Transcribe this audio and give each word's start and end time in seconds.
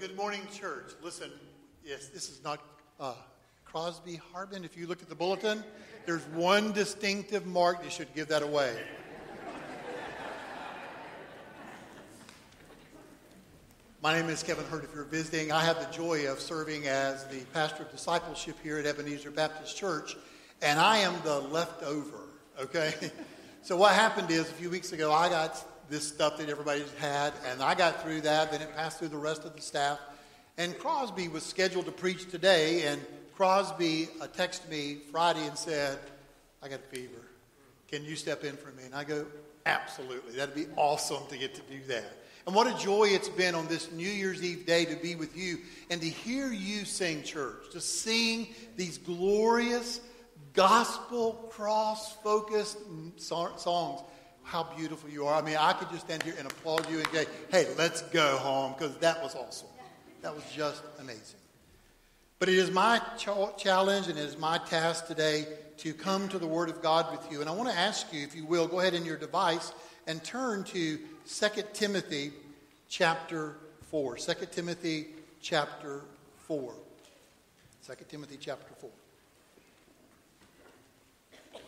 good 0.00 0.16
morning, 0.16 0.40
church. 0.50 0.92
Listen, 1.02 1.30
yes, 1.84 2.06
this 2.06 2.30
is 2.30 2.42
not 2.42 2.58
uh, 2.98 3.12
Crosby 3.66 4.18
Harbin. 4.32 4.64
If 4.64 4.74
you 4.74 4.86
look 4.86 5.02
at 5.02 5.10
the 5.10 5.14
bulletin, 5.14 5.62
there's 6.06 6.24
one 6.28 6.72
distinctive 6.72 7.44
mark. 7.44 7.84
You 7.84 7.90
should 7.90 8.14
give 8.14 8.28
that 8.28 8.42
away. 8.42 8.78
My 14.02 14.18
name 14.18 14.30
is 14.30 14.42
Kevin 14.42 14.64
Hurt. 14.64 14.84
If 14.84 14.94
you're 14.94 15.04
visiting, 15.04 15.52
I 15.52 15.62
have 15.62 15.78
the 15.78 15.94
joy 15.94 16.32
of 16.32 16.40
serving 16.40 16.86
as 16.86 17.26
the 17.26 17.40
pastor 17.52 17.82
of 17.82 17.90
discipleship 17.90 18.56
here 18.62 18.78
at 18.78 18.86
Ebenezer 18.86 19.30
Baptist 19.30 19.76
Church, 19.76 20.16
and 20.62 20.80
I 20.80 20.96
am 20.96 21.14
the 21.24 21.40
leftover, 21.40 22.22
okay? 22.58 22.94
So, 23.62 23.76
what 23.76 23.92
happened 23.92 24.30
is 24.30 24.48
a 24.48 24.54
few 24.54 24.70
weeks 24.70 24.92
ago, 24.92 25.12
I 25.12 25.28
got 25.28 25.62
this 25.90 26.06
stuff 26.06 26.38
that 26.38 26.48
everybody's 26.48 26.90
had, 27.00 27.32
and 27.50 27.60
I 27.60 27.74
got 27.74 28.00
through 28.02 28.20
that, 28.22 28.52
then 28.52 28.62
it 28.62 28.74
passed 28.76 29.00
through 29.00 29.08
the 29.08 29.18
rest 29.18 29.44
of 29.44 29.56
the 29.56 29.60
staff. 29.60 29.98
And 30.56 30.78
Crosby 30.78 31.26
was 31.26 31.42
scheduled 31.42 31.86
to 31.86 31.92
preach 31.92 32.30
today, 32.30 32.86
and 32.86 33.04
Crosby 33.34 34.08
uh, 34.20 34.28
texted 34.28 34.68
me 34.68 34.98
Friday 35.10 35.44
and 35.46 35.58
said, 35.58 35.98
I 36.62 36.68
got 36.68 36.78
a 36.80 36.96
fever. 36.96 37.22
Can 37.88 38.04
you 38.04 38.14
step 38.14 38.44
in 38.44 38.56
for 38.56 38.70
me? 38.72 38.84
And 38.84 38.94
I 38.94 39.02
go, 39.02 39.26
absolutely. 39.66 40.34
That'd 40.34 40.54
be 40.54 40.66
awesome 40.76 41.26
to 41.28 41.36
get 41.36 41.54
to 41.56 41.62
do 41.62 41.80
that. 41.88 42.18
And 42.46 42.54
what 42.54 42.66
a 42.66 42.82
joy 42.82 43.08
it's 43.08 43.28
been 43.28 43.54
on 43.54 43.66
this 43.66 43.90
New 43.90 44.08
Year's 44.08 44.42
Eve 44.44 44.64
day 44.66 44.84
to 44.84 44.96
be 44.96 45.14
with 45.16 45.36
you 45.36 45.58
and 45.90 46.00
to 46.00 46.08
hear 46.08 46.52
you 46.52 46.84
sing 46.84 47.22
church, 47.22 47.70
to 47.72 47.80
sing 47.80 48.48
these 48.76 48.96
glorious 48.96 50.00
gospel 50.54 51.48
cross 51.50 52.14
focused 52.16 52.78
songs 53.16 54.02
how 54.50 54.64
beautiful 54.76 55.08
you 55.08 55.26
are. 55.26 55.40
I 55.40 55.44
mean, 55.44 55.56
I 55.56 55.72
could 55.72 55.88
just 55.90 56.06
stand 56.06 56.24
here 56.24 56.34
and 56.36 56.50
applaud 56.50 56.90
you 56.90 56.98
and 56.98 57.08
say, 57.08 57.26
hey, 57.52 57.68
let's 57.78 58.02
go 58.02 58.36
home, 58.38 58.74
because 58.76 58.96
that 58.96 59.22
was 59.22 59.36
awesome. 59.36 59.68
That 60.22 60.34
was 60.34 60.44
just 60.52 60.82
amazing. 60.98 61.38
But 62.40 62.48
it 62.48 62.56
is 62.56 62.70
my 62.70 63.00
ch- 63.16 63.28
challenge 63.56 64.08
and 64.08 64.18
it 64.18 64.22
is 64.22 64.36
my 64.38 64.58
task 64.58 65.06
today 65.06 65.46
to 65.78 65.94
come 65.94 66.28
to 66.30 66.38
the 66.38 66.48
Word 66.48 66.68
of 66.68 66.82
God 66.82 67.12
with 67.12 67.30
you. 67.30 67.40
And 67.40 67.48
I 67.48 67.52
want 67.52 67.70
to 67.70 67.78
ask 67.78 68.12
you, 68.12 68.24
if 68.24 68.34
you 68.34 68.44
will, 68.44 68.66
go 68.66 68.80
ahead 68.80 68.94
in 68.94 69.04
your 69.04 69.16
device 69.16 69.72
and 70.08 70.22
turn 70.24 70.64
to 70.64 70.98
2 70.98 71.62
Timothy 71.72 72.32
chapter 72.88 73.54
4. 73.90 74.16
2 74.16 74.32
Timothy 74.50 75.06
chapter 75.40 76.02
4. 76.48 76.74
2 77.86 77.92
Timothy 78.08 78.36
chapter 78.40 78.74
4. 78.80 78.90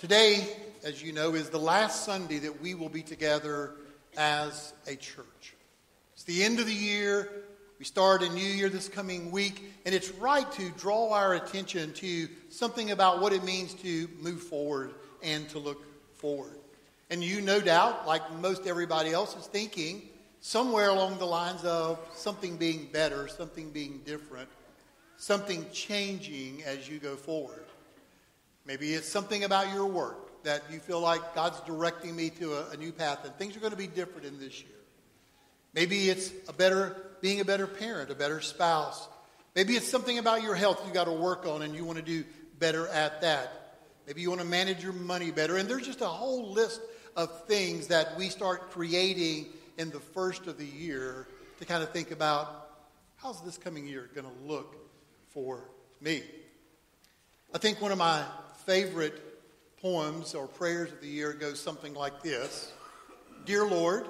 Today, 0.02 0.44
as 0.82 1.00
you 1.00 1.12
know, 1.12 1.34
is 1.34 1.48
the 1.48 1.60
last 1.60 2.04
Sunday 2.04 2.38
that 2.38 2.60
we 2.60 2.74
will 2.74 2.88
be 2.88 3.02
together 3.02 3.74
as 4.16 4.72
a 4.88 4.96
church. 4.96 5.54
It's 6.14 6.24
the 6.24 6.42
end 6.42 6.58
of 6.58 6.66
the 6.66 6.74
year. 6.74 7.30
We 7.78 7.84
start 7.84 8.24
a 8.24 8.28
new 8.30 8.40
year 8.40 8.68
this 8.68 8.88
coming 8.88 9.30
week, 9.30 9.62
and 9.86 9.94
it's 9.94 10.10
right 10.14 10.50
to 10.54 10.70
draw 10.70 11.12
our 11.12 11.34
attention 11.34 11.92
to 11.92 12.26
something 12.48 12.90
about 12.90 13.20
what 13.20 13.32
it 13.32 13.44
means 13.44 13.74
to 13.74 14.08
move 14.20 14.42
forward 14.42 14.90
and 15.22 15.48
to 15.50 15.60
look 15.60 15.84
forward. 16.16 16.58
And 17.08 17.22
you, 17.22 17.40
no 17.40 17.60
doubt, 17.60 18.04
like 18.04 18.28
most 18.40 18.66
everybody 18.66 19.12
else, 19.12 19.36
is 19.36 19.46
thinking 19.46 20.02
somewhere 20.40 20.88
along 20.88 21.18
the 21.18 21.26
lines 21.26 21.62
of 21.62 22.00
something 22.12 22.56
being 22.56 22.88
better, 22.92 23.28
something 23.28 23.70
being 23.70 24.00
different, 24.04 24.48
something 25.16 25.64
changing 25.72 26.64
as 26.64 26.88
you 26.88 26.98
go 26.98 27.14
forward. 27.14 27.66
Maybe 28.66 28.94
it's 28.94 29.08
something 29.08 29.44
about 29.44 29.72
your 29.72 29.86
work 29.86 30.42
that 30.44 30.62
you 30.70 30.78
feel 30.78 31.00
like 31.00 31.34
God's 31.34 31.60
directing 31.60 32.14
me 32.14 32.30
to 32.30 32.54
a, 32.54 32.70
a 32.70 32.76
new 32.76 32.92
path 32.92 33.24
and 33.24 33.34
things 33.34 33.56
are 33.56 33.60
going 33.60 33.72
to 33.72 33.76
be 33.76 33.86
different 33.86 34.26
in 34.26 34.38
this 34.38 34.60
year. 34.60 34.70
Maybe 35.74 36.08
it's 36.08 36.30
a 36.48 36.52
better 36.52 36.96
being 37.20 37.40
a 37.40 37.44
better 37.44 37.66
parent, 37.66 38.10
a 38.10 38.14
better 38.14 38.40
spouse. 38.40 39.08
Maybe 39.54 39.74
it's 39.74 39.88
something 39.88 40.18
about 40.18 40.42
your 40.42 40.54
health 40.54 40.82
you 40.86 40.92
got 40.92 41.04
to 41.04 41.12
work 41.12 41.46
on 41.46 41.62
and 41.62 41.74
you 41.74 41.84
want 41.84 41.98
to 41.98 42.04
do 42.04 42.24
better 42.58 42.88
at 42.88 43.20
that. 43.22 43.76
Maybe 44.06 44.20
you 44.20 44.28
want 44.28 44.40
to 44.40 44.46
manage 44.46 44.82
your 44.82 44.92
money 44.92 45.30
better. 45.30 45.56
And 45.56 45.68
there's 45.68 45.86
just 45.86 46.00
a 46.00 46.06
whole 46.06 46.50
list 46.52 46.80
of 47.16 47.46
things 47.46 47.88
that 47.88 48.16
we 48.16 48.28
start 48.28 48.70
creating 48.70 49.46
in 49.78 49.90
the 49.90 50.00
first 50.00 50.46
of 50.46 50.58
the 50.58 50.66
year 50.66 51.28
to 51.58 51.64
kind 51.64 51.82
of 51.82 51.90
think 51.90 52.10
about 52.10 52.68
how's 53.16 53.40
this 53.42 53.56
coming 53.56 53.86
year 53.86 54.10
going 54.14 54.26
to 54.26 54.46
look 54.52 54.74
for 55.30 55.68
me? 56.00 56.22
I 57.54 57.58
think 57.58 57.80
one 57.80 57.92
of 57.92 57.98
my 57.98 58.24
favorite 58.66 59.20
poems 59.80 60.34
or 60.34 60.46
prayers 60.46 60.92
of 60.92 61.00
the 61.00 61.08
year 61.08 61.32
goes 61.32 61.60
something 61.60 61.94
like 61.94 62.22
this 62.22 62.72
Dear 63.44 63.66
Lord, 63.66 64.06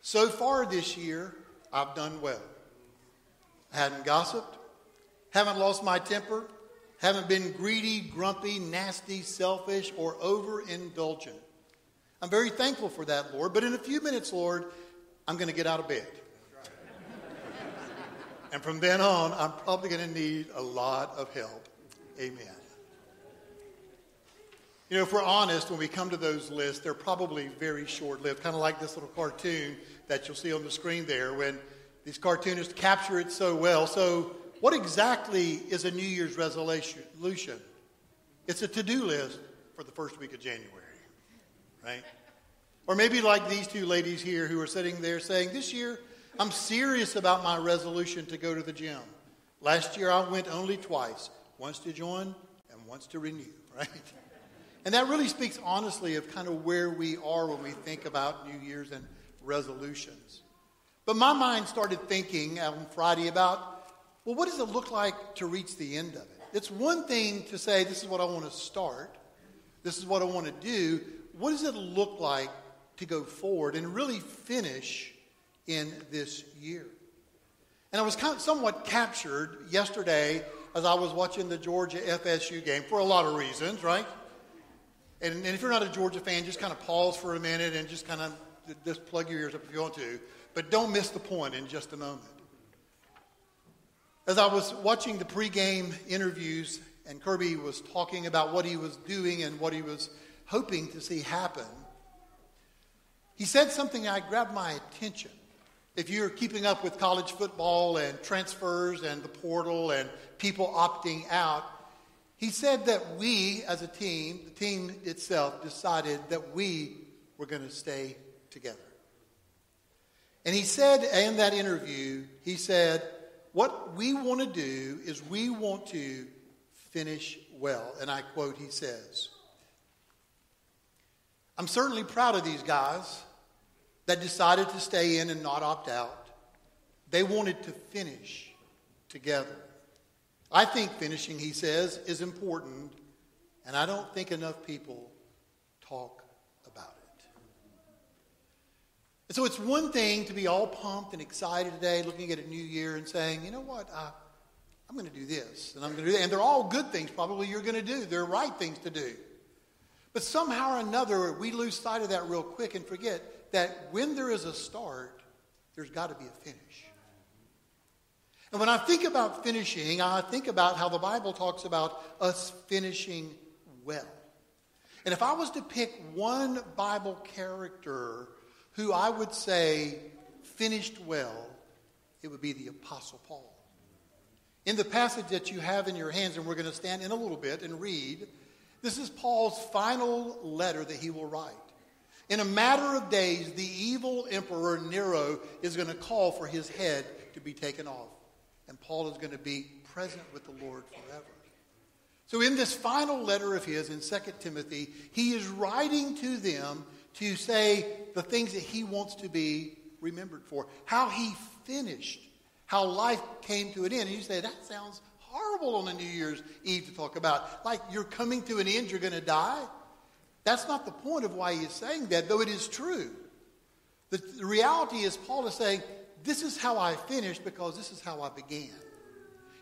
so 0.00 0.28
far 0.28 0.64
this 0.66 0.96
year, 0.96 1.34
I've 1.72 1.94
done 1.94 2.20
well. 2.20 2.42
I 3.72 3.78
hadn't 3.78 4.04
gossiped, 4.04 4.58
haven't 5.30 5.58
lost 5.58 5.82
my 5.82 5.98
temper, 5.98 6.46
haven't 7.00 7.28
been 7.28 7.52
greedy, 7.52 8.00
grumpy, 8.00 8.58
nasty, 8.58 9.22
selfish, 9.22 9.92
or 9.96 10.14
overindulgent. 10.16 11.38
I'm 12.20 12.30
very 12.30 12.50
thankful 12.50 12.88
for 12.88 13.04
that, 13.06 13.34
Lord, 13.34 13.52
but 13.52 13.64
in 13.64 13.74
a 13.74 13.78
few 13.78 14.00
minutes, 14.00 14.32
Lord, 14.32 14.66
I'm 15.26 15.36
going 15.36 15.48
to 15.48 15.54
get 15.54 15.66
out 15.66 15.80
of 15.80 15.88
bed. 15.88 16.06
and 18.52 18.62
from 18.62 18.78
then 18.78 19.00
on, 19.00 19.32
I'm 19.32 19.52
probably 19.64 19.88
going 19.88 20.06
to 20.08 20.18
need 20.18 20.46
a 20.54 20.62
lot 20.62 21.14
of 21.16 21.32
help. 21.34 21.68
Amen. 22.20 22.61
You 24.92 24.98
know, 24.98 25.04
if 25.04 25.12
we're 25.14 25.24
honest, 25.24 25.70
when 25.70 25.78
we 25.78 25.88
come 25.88 26.10
to 26.10 26.18
those 26.18 26.50
lists, 26.50 26.80
they're 26.80 26.92
probably 26.92 27.48
very 27.58 27.86
short 27.86 28.20
lived, 28.20 28.42
kind 28.42 28.54
of 28.54 28.60
like 28.60 28.78
this 28.78 28.94
little 28.94 29.08
cartoon 29.08 29.78
that 30.06 30.28
you'll 30.28 30.34
see 30.34 30.52
on 30.52 30.64
the 30.64 30.70
screen 30.70 31.06
there 31.06 31.32
when 31.32 31.58
these 32.04 32.18
cartoonists 32.18 32.74
capture 32.74 33.18
it 33.18 33.32
so 33.32 33.56
well. 33.56 33.86
So, 33.86 34.36
what 34.60 34.74
exactly 34.74 35.62
is 35.70 35.86
a 35.86 35.90
New 35.90 36.02
Year's 36.02 36.36
resolution? 36.36 37.58
It's 38.46 38.60
a 38.60 38.68
to 38.68 38.82
do 38.82 39.04
list 39.04 39.40
for 39.76 39.82
the 39.82 39.90
first 39.90 40.18
week 40.18 40.34
of 40.34 40.40
January, 40.40 40.68
right? 41.82 42.04
Or 42.86 42.94
maybe 42.94 43.22
like 43.22 43.48
these 43.48 43.66
two 43.66 43.86
ladies 43.86 44.20
here 44.20 44.46
who 44.46 44.60
are 44.60 44.66
sitting 44.66 45.00
there 45.00 45.20
saying, 45.20 45.54
This 45.54 45.72
year, 45.72 46.00
I'm 46.38 46.50
serious 46.50 47.16
about 47.16 47.42
my 47.42 47.56
resolution 47.56 48.26
to 48.26 48.36
go 48.36 48.54
to 48.54 48.62
the 48.62 48.74
gym. 48.74 49.00
Last 49.62 49.96
year, 49.96 50.10
I 50.10 50.28
went 50.28 50.48
only 50.48 50.76
twice 50.76 51.30
once 51.56 51.78
to 51.78 51.94
join 51.94 52.34
and 52.70 52.86
once 52.86 53.06
to 53.06 53.20
renew, 53.20 53.46
right? 53.74 53.88
And 54.84 54.94
that 54.94 55.08
really 55.08 55.28
speaks 55.28 55.58
honestly 55.62 56.16
of 56.16 56.32
kind 56.34 56.48
of 56.48 56.64
where 56.64 56.90
we 56.90 57.16
are 57.24 57.46
when 57.46 57.62
we 57.62 57.70
think 57.70 58.04
about 58.04 58.48
New 58.48 58.58
Year's 58.66 58.90
and 58.90 59.06
resolutions. 59.42 60.42
But 61.06 61.16
my 61.16 61.32
mind 61.32 61.68
started 61.68 62.00
thinking 62.08 62.58
on 62.60 62.86
Friday 62.90 63.28
about, 63.28 63.92
well, 64.24 64.34
what 64.34 64.48
does 64.48 64.58
it 64.58 64.68
look 64.68 64.90
like 64.90 65.34
to 65.36 65.46
reach 65.46 65.76
the 65.76 65.96
end 65.96 66.14
of 66.14 66.22
it? 66.22 66.40
It's 66.52 66.70
one 66.70 67.04
thing 67.04 67.44
to 67.44 67.58
say, 67.58 67.84
this 67.84 68.02
is 68.02 68.08
what 68.08 68.20
I 68.20 68.24
want 68.24 68.44
to 68.44 68.50
start, 68.50 69.16
this 69.82 69.98
is 69.98 70.06
what 70.06 70.22
I 70.22 70.26
want 70.26 70.46
to 70.46 70.52
do. 70.52 71.00
What 71.38 71.50
does 71.50 71.64
it 71.64 71.74
look 71.74 72.20
like 72.20 72.50
to 72.98 73.06
go 73.06 73.24
forward 73.24 73.74
and 73.74 73.94
really 73.94 74.20
finish 74.20 75.12
in 75.66 75.92
this 76.10 76.44
year? 76.60 76.86
And 77.90 78.00
I 78.00 78.04
was 78.04 78.16
kind 78.16 78.34
of 78.34 78.40
somewhat 78.40 78.84
captured 78.84 79.56
yesterday 79.70 80.42
as 80.74 80.84
I 80.84 80.94
was 80.94 81.12
watching 81.12 81.48
the 81.48 81.58
Georgia 81.58 81.98
FSU 81.98 82.64
game 82.64 82.82
for 82.82 82.98
a 82.98 83.04
lot 83.04 83.24
of 83.24 83.34
reasons, 83.34 83.82
right? 83.82 84.06
And, 85.22 85.34
and, 85.36 85.46
if 85.46 85.62
you're 85.62 85.70
not 85.70 85.84
a 85.84 85.88
Georgia 85.88 86.18
fan, 86.18 86.44
just 86.44 86.58
kind 86.58 86.72
of 86.72 86.80
pause 86.80 87.16
for 87.16 87.36
a 87.36 87.40
minute 87.40 87.76
and 87.76 87.88
just 87.88 88.08
kind 88.08 88.20
of 88.20 88.34
just 88.84 89.06
plug 89.06 89.30
your 89.30 89.38
ears 89.38 89.54
up 89.54 89.62
if 89.64 89.72
you 89.72 89.80
want 89.80 89.94
to. 89.94 90.18
But 90.52 90.70
don't 90.70 90.92
miss 90.92 91.10
the 91.10 91.20
point 91.20 91.54
in 91.54 91.68
just 91.68 91.92
a 91.92 91.96
moment. 91.96 92.22
As 94.26 94.36
I 94.36 94.52
was 94.52 94.74
watching 94.74 95.18
the 95.18 95.24
pregame 95.24 95.94
interviews, 96.08 96.80
and 97.06 97.22
Kirby 97.22 97.56
was 97.56 97.80
talking 97.92 98.26
about 98.26 98.52
what 98.52 98.64
he 98.64 98.76
was 98.76 98.96
doing 98.96 99.44
and 99.44 99.58
what 99.60 99.72
he 99.72 99.82
was 99.82 100.10
hoping 100.46 100.88
to 100.88 101.00
see 101.00 101.20
happen, 101.20 101.64
he 103.36 103.44
said 103.44 103.70
something 103.70 104.02
that 104.02 104.28
grabbed 104.28 104.54
my 104.54 104.72
attention. 104.72 105.30
If 105.94 106.10
you're 106.10 106.30
keeping 106.30 106.66
up 106.66 106.82
with 106.82 106.98
college 106.98 107.32
football 107.32 107.96
and 107.98 108.20
transfers 108.22 109.02
and 109.02 109.22
the 109.22 109.28
portal 109.28 109.90
and 109.90 110.08
people 110.38 110.66
opting 110.68 111.30
out, 111.30 111.64
he 112.42 112.50
said 112.50 112.86
that 112.86 113.18
we, 113.18 113.62
as 113.68 113.82
a 113.82 113.86
team, 113.86 114.40
the 114.44 114.50
team 114.50 114.92
itself, 115.04 115.62
decided 115.62 116.18
that 116.30 116.52
we 116.52 116.96
were 117.38 117.46
going 117.46 117.62
to 117.62 117.70
stay 117.70 118.16
together. 118.50 118.80
And 120.44 120.52
he 120.52 120.62
said 120.62 121.04
in 121.04 121.36
that 121.36 121.54
interview, 121.54 122.24
he 122.42 122.56
said, 122.56 123.00
What 123.52 123.94
we 123.94 124.12
want 124.12 124.40
to 124.40 124.46
do 124.46 124.98
is 125.04 125.22
we 125.24 125.50
want 125.50 125.86
to 125.88 126.26
finish 126.90 127.38
well. 127.60 127.94
And 128.00 128.10
I 128.10 128.22
quote, 128.22 128.56
he 128.56 128.70
says, 128.70 129.28
I'm 131.56 131.68
certainly 131.68 132.02
proud 132.02 132.34
of 132.34 132.42
these 132.42 132.64
guys 132.64 133.22
that 134.06 134.20
decided 134.20 134.68
to 134.70 134.80
stay 134.80 135.18
in 135.18 135.30
and 135.30 135.44
not 135.44 135.62
opt 135.62 135.88
out. 135.88 136.26
They 137.08 137.22
wanted 137.22 137.62
to 137.62 137.70
finish 137.70 138.50
together. 139.08 139.61
I 140.52 140.64
think 140.64 140.92
finishing, 140.92 141.38
he 141.38 141.52
says, 141.52 141.98
is 142.06 142.20
important, 142.20 142.92
and 143.66 143.74
I 143.74 143.86
don't 143.86 144.12
think 144.14 144.32
enough 144.32 144.66
people 144.66 145.10
talk 145.80 146.22
about 146.66 146.94
it. 146.98 147.22
And 149.28 149.36
so 149.36 149.44
it's 149.44 149.58
one 149.58 149.92
thing 149.92 150.26
to 150.26 150.34
be 150.34 150.46
all 150.46 150.66
pumped 150.66 151.14
and 151.14 151.22
excited 151.22 151.72
today, 151.72 152.02
looking 152.02 152.32
at 152.32 152.38
a 152.38 152.46
new 152.46 152.62
year 152.62 152.96
and 152.96 153.08
saying, 153.08 153.44
you 153.44 153.50
know 153.50 153.60
what, 153.60 153.88
uh, 153.94 154.10
I'm 154.92 154.98
going 154.98 155.10
to 155.10 155.16
do 155.18 155.24
this 155.24 155.74
and 155.74 155.82
I'm 155.82 155.92
going 155.92 156.04
to 156.04 156.10
do 156.10 156.18
that. 156.18 156.22
And 156.22 156.30
they're 156.30 156.42
all 156.42 156.64
good 156.64 156.92
things, 156.92 157.10
probably 157.10 157.46
you're 157.46 157.62
going 157.62 157.76
to 157.76 157.80
do. 157.80 158.04
They're 158.04 158.26
right 158.26 158.54
things 158.56 158.76
to 158.80 158.90
do. 158.90 159.14
But 160.12 160.22
somehow 160.22 160.76
or 160.76 160.80
another, 160.80 161.32
we 161.32 161.50
lose 161.50 161.80
sight 161.80 162.02
of 162.02 162.10
that 162.10 162.28
real 162.28 162.42
quick 162.42 162.74
and 162.74 162.84
forget 162.84 163.22
that 163.52 163.88
when 163.90 164.14
there 164.14 164.30
is 164.30 164.44
a 164.44 164.52
start, 164.52 165.22
there's 165.74 165.90
got 165.90 166.10
to 166.10 166.14
be 166.14 166.26
a 166.26 166.44
finish. 166.44 166.84
And 168.52 168.60
when 168.60 168.68
I 168.68 168.76
think 168.76 169.04
about 169.04 169.42
finishing, 169.42 170.02
I 170.02 170.20
think 170.20 170.46
about 170.46 170.76
how 170.76 170.90
the 170.90 170.98
Bible 170.98 171.32
talks 171.32 171.64
about 171.64 172.04
us 172.20 172.52
finishing 172.68 173.30
well. 173.82 174.06
And 175.06 175.14
if 175.14 175.22
I 175.22 175.32
was 175.32 175.50
to 175.52 175.62
pick 175.62 176.02
one 176.14 176.60
Bible 176.76 177.14
character 177.34 178.28
who 178.72 178.92
I 178.92 179.08
would 179.08 179.32
say 179.32 179.98
finished 180.42 181.00
well, 181.06 181.48
it 182.22 182.28
would 182.28 182.42
be 182.42 182.52
the 182.52 182.68
Apostle 182.68 183.20
Paul. 183.26 183.48
In 184.66 184.76
the 184.76 184.84
passage 184.84 185.28
that 185.28 185.50
you 185.50 185.58
have 185.58 185.88
in 185.88 185.96
your 185.96 186.10
hands, 186.10 186.36
and 186.36 186.46
we're 186.46 186.54
going 186.54 186.66
to 186.66 186.74
stand 186.74 187.02
in 187.02 187.10
a 187.10 187.16
little 187.16 187.38
bit 187.38 187.62
and 187.62 187.80
read, 187.80 188.28
this 188.82 188.98
is 188.98 189.08
Paul's 189.08 189.58
final 189.72 190.38
letter 190.42 190.84
that 190.84 190.96
he 190.96 191.10
will 191.10 191.26
write. 191.26 191.52
In 192.28 192.38
a 192.38 192.44
matter 192.44 192.96
of 192.96 193.10
days, 193.10 193.50
the 193.54 193.66
evil 193.66 194.26
emperor 194.30 194.78
Nero 194.78 195.40
is 195.62 195.74
going 195.74 195.88
to 195.88 195.94
call 195.94 196.32
for 196.32 196.46
his 196.46 196.68
head 196.68 197.04
to 197.34 197.40
be 197.40 197.54
taken 197.54 197.88
off. 197.88 198.08
And 198.72 198.80
Paul 198.80 199.06
is 199.10 199.18
going 199.18 199.32
to 199.32 199.38
be 199.38 199.66
present 199.92 200.22
with 200.32 200.46
the 200.46 200.64
Lord 200.64 200.84
forever. 200.86 201.26
So, 202.26 202.40
in 202.40 202.56
this 202.56 202.72
final 202.72 203.22
letter 203.22 203.54
of 203.54 203.66
his 203.66 203.90
in 203.90 204.00
2 204.00 204.32
Timothy, 204.40 204.88
he 205.12 205.32
is 205.32 205.46
writing 205.46 206.16
to 206.16 206.38
them 206.38 206.86
to 207.16 207.36
say 207.36 207.84
the 208.14 208.22
things 208.22 208.54
that 208.54 208.62
he 208.62 208.82
wants 208.82 209.16
to 209.16 209.28
be 209.28 209.76
remembered 210.00 210.42
for, 210.42 210.68
how 210.86 211.10
he 211.10 211.34
finished, 211.64 212.18
how 212.64 212.86
life 212.86 213.20
came 213.42 213.74
to 213.74 213.84
an 213.84 213.92
end. 213.92 214.08
And 214.08 214.16
you 214.16 214.22
say, 214.22 214.40
that 214.40 214.64
sounds 214.64 215.02
horrible 215.18 215.76
on 215.76 215.88
a 215.88 215.92
New 215.92 216.06
Year's 216.06 216.42
Eve 216.64 216.86
to 216.86 216.94
talk 216.94 217.16
about. 217.16 217.66
Like 217.66 217.82
you're 217.90 218.04
coming 218.04 218.40
to 218.44 218.58
an 218.58 218.66
end, 218.66 218.90
you're 218.90 219.00
going 219.00 219.12
to 219.12 219.20
die. 219.20 219.62
That's 220.44 220.66
not 220.66 220.86
the 220.86 220.92
point 220.92 221.26
of 221.26 221.34
why 221.34 221.52
he's 221.52 221.72
saying 221.72 222.06
that, 222.06 222.26
though 222.26 222.40
it 222.40 222.48
is 222.48 222.68
true. 222.68 223.10
The, 224.08 224.16
the 224.16 224.46
reality 224.46 225.00
is, 225.00 225.18
Paul 225.18 225.46
is 225.46 225.52
saying, 225.52 225.82
This 226.24 226.42
is 226.42 226.56
how 226.56 226.78
I 226.78 226.94
finished 226.94 227.44
because 227.44 227.76
this 227.76 227.92
is 227.92 228.00
how 228.00 228.22
I 228.22 228.28
began. 228.30 228.70